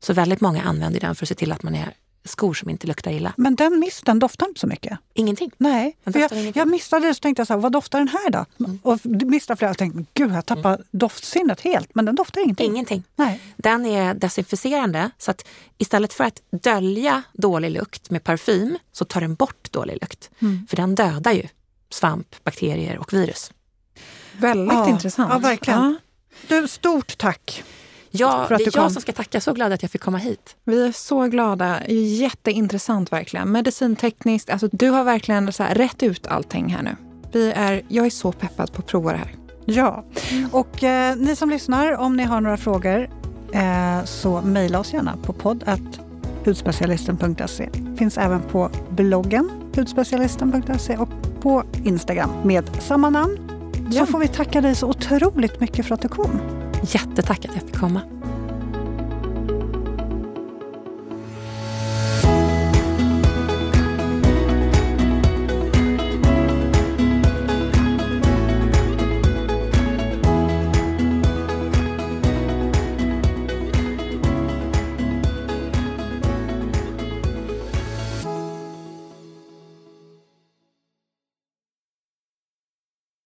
[0.00, 1.94] Så väldigt många använder den för att se till att man är
[2.24, 3.32] skor som inte luktar illa.
[3.36, 4.98] Men den misten doftar inte så mycket.
[5.14, 5.50] Ingenting.
[5.58, 6.60] Nej, för jag, ingenting.
[6.60, 8.44] jag missade det så tänkte jag så här, vad doftar den här då?
[8.82, 11.94] Och missade flera och tänkte, gud jag tappar doftsinnet helt.
[11.94, 12.66] Men den doftar ingenting.
[12.70, 13.04] Ingenting.
[13.16, 13.40] Nej.
[13.56, 15.46] Den är desinficerande så att
[15.78, 20.30] istället för att dölja dålig lukt med parfym så tar den bort dålig lukt.
[20.68, 21.42] För den dödar ju
[21.90, 23.52] svamp, bakterier och virus.
[24.38, 25.32] Väldigt Ja, intressant.
[25.32, 25.80] ja, verkligen.
[25.80, 25.94] Ja.
[26.48, 27.62] Du, stort tack!
[28.14, 28.90] Ja, För att det är jag kom.
[28.90, 29.40] som ska tacka.
[29.40, 30.56] Så glad att jag fick komma hit.
[30.64, 31.86] Vi är så glada.
[31.88, 33.52] Jätteintressant verkligen.
[33.52, 36.96] Medicintekniskt, alltså du har verkligen så här, rätt ut allting här nu.
[37.32, 39.34] Vi är, jag är så peppad på att prova det här.
[39.64, 40.04] Ja,
[40.52, 43.08] och eh, ni som lyssnar, om ni har några frågor
[43.52, 47.68] eh, så mejla oss gärna på podd.hudspecialisten.se.
[47.96, 51.08] Finns även på bloggen hudspecialisten.se och
[51.40, 53.38] på Instagram med samma namn.
[53.92, 54.06] Så Ja.
[54.06, 56.40] får vi tacka dig så otroligt mycket för att du kom.
[56.82, 58.00] Jättetack att jag fick komma.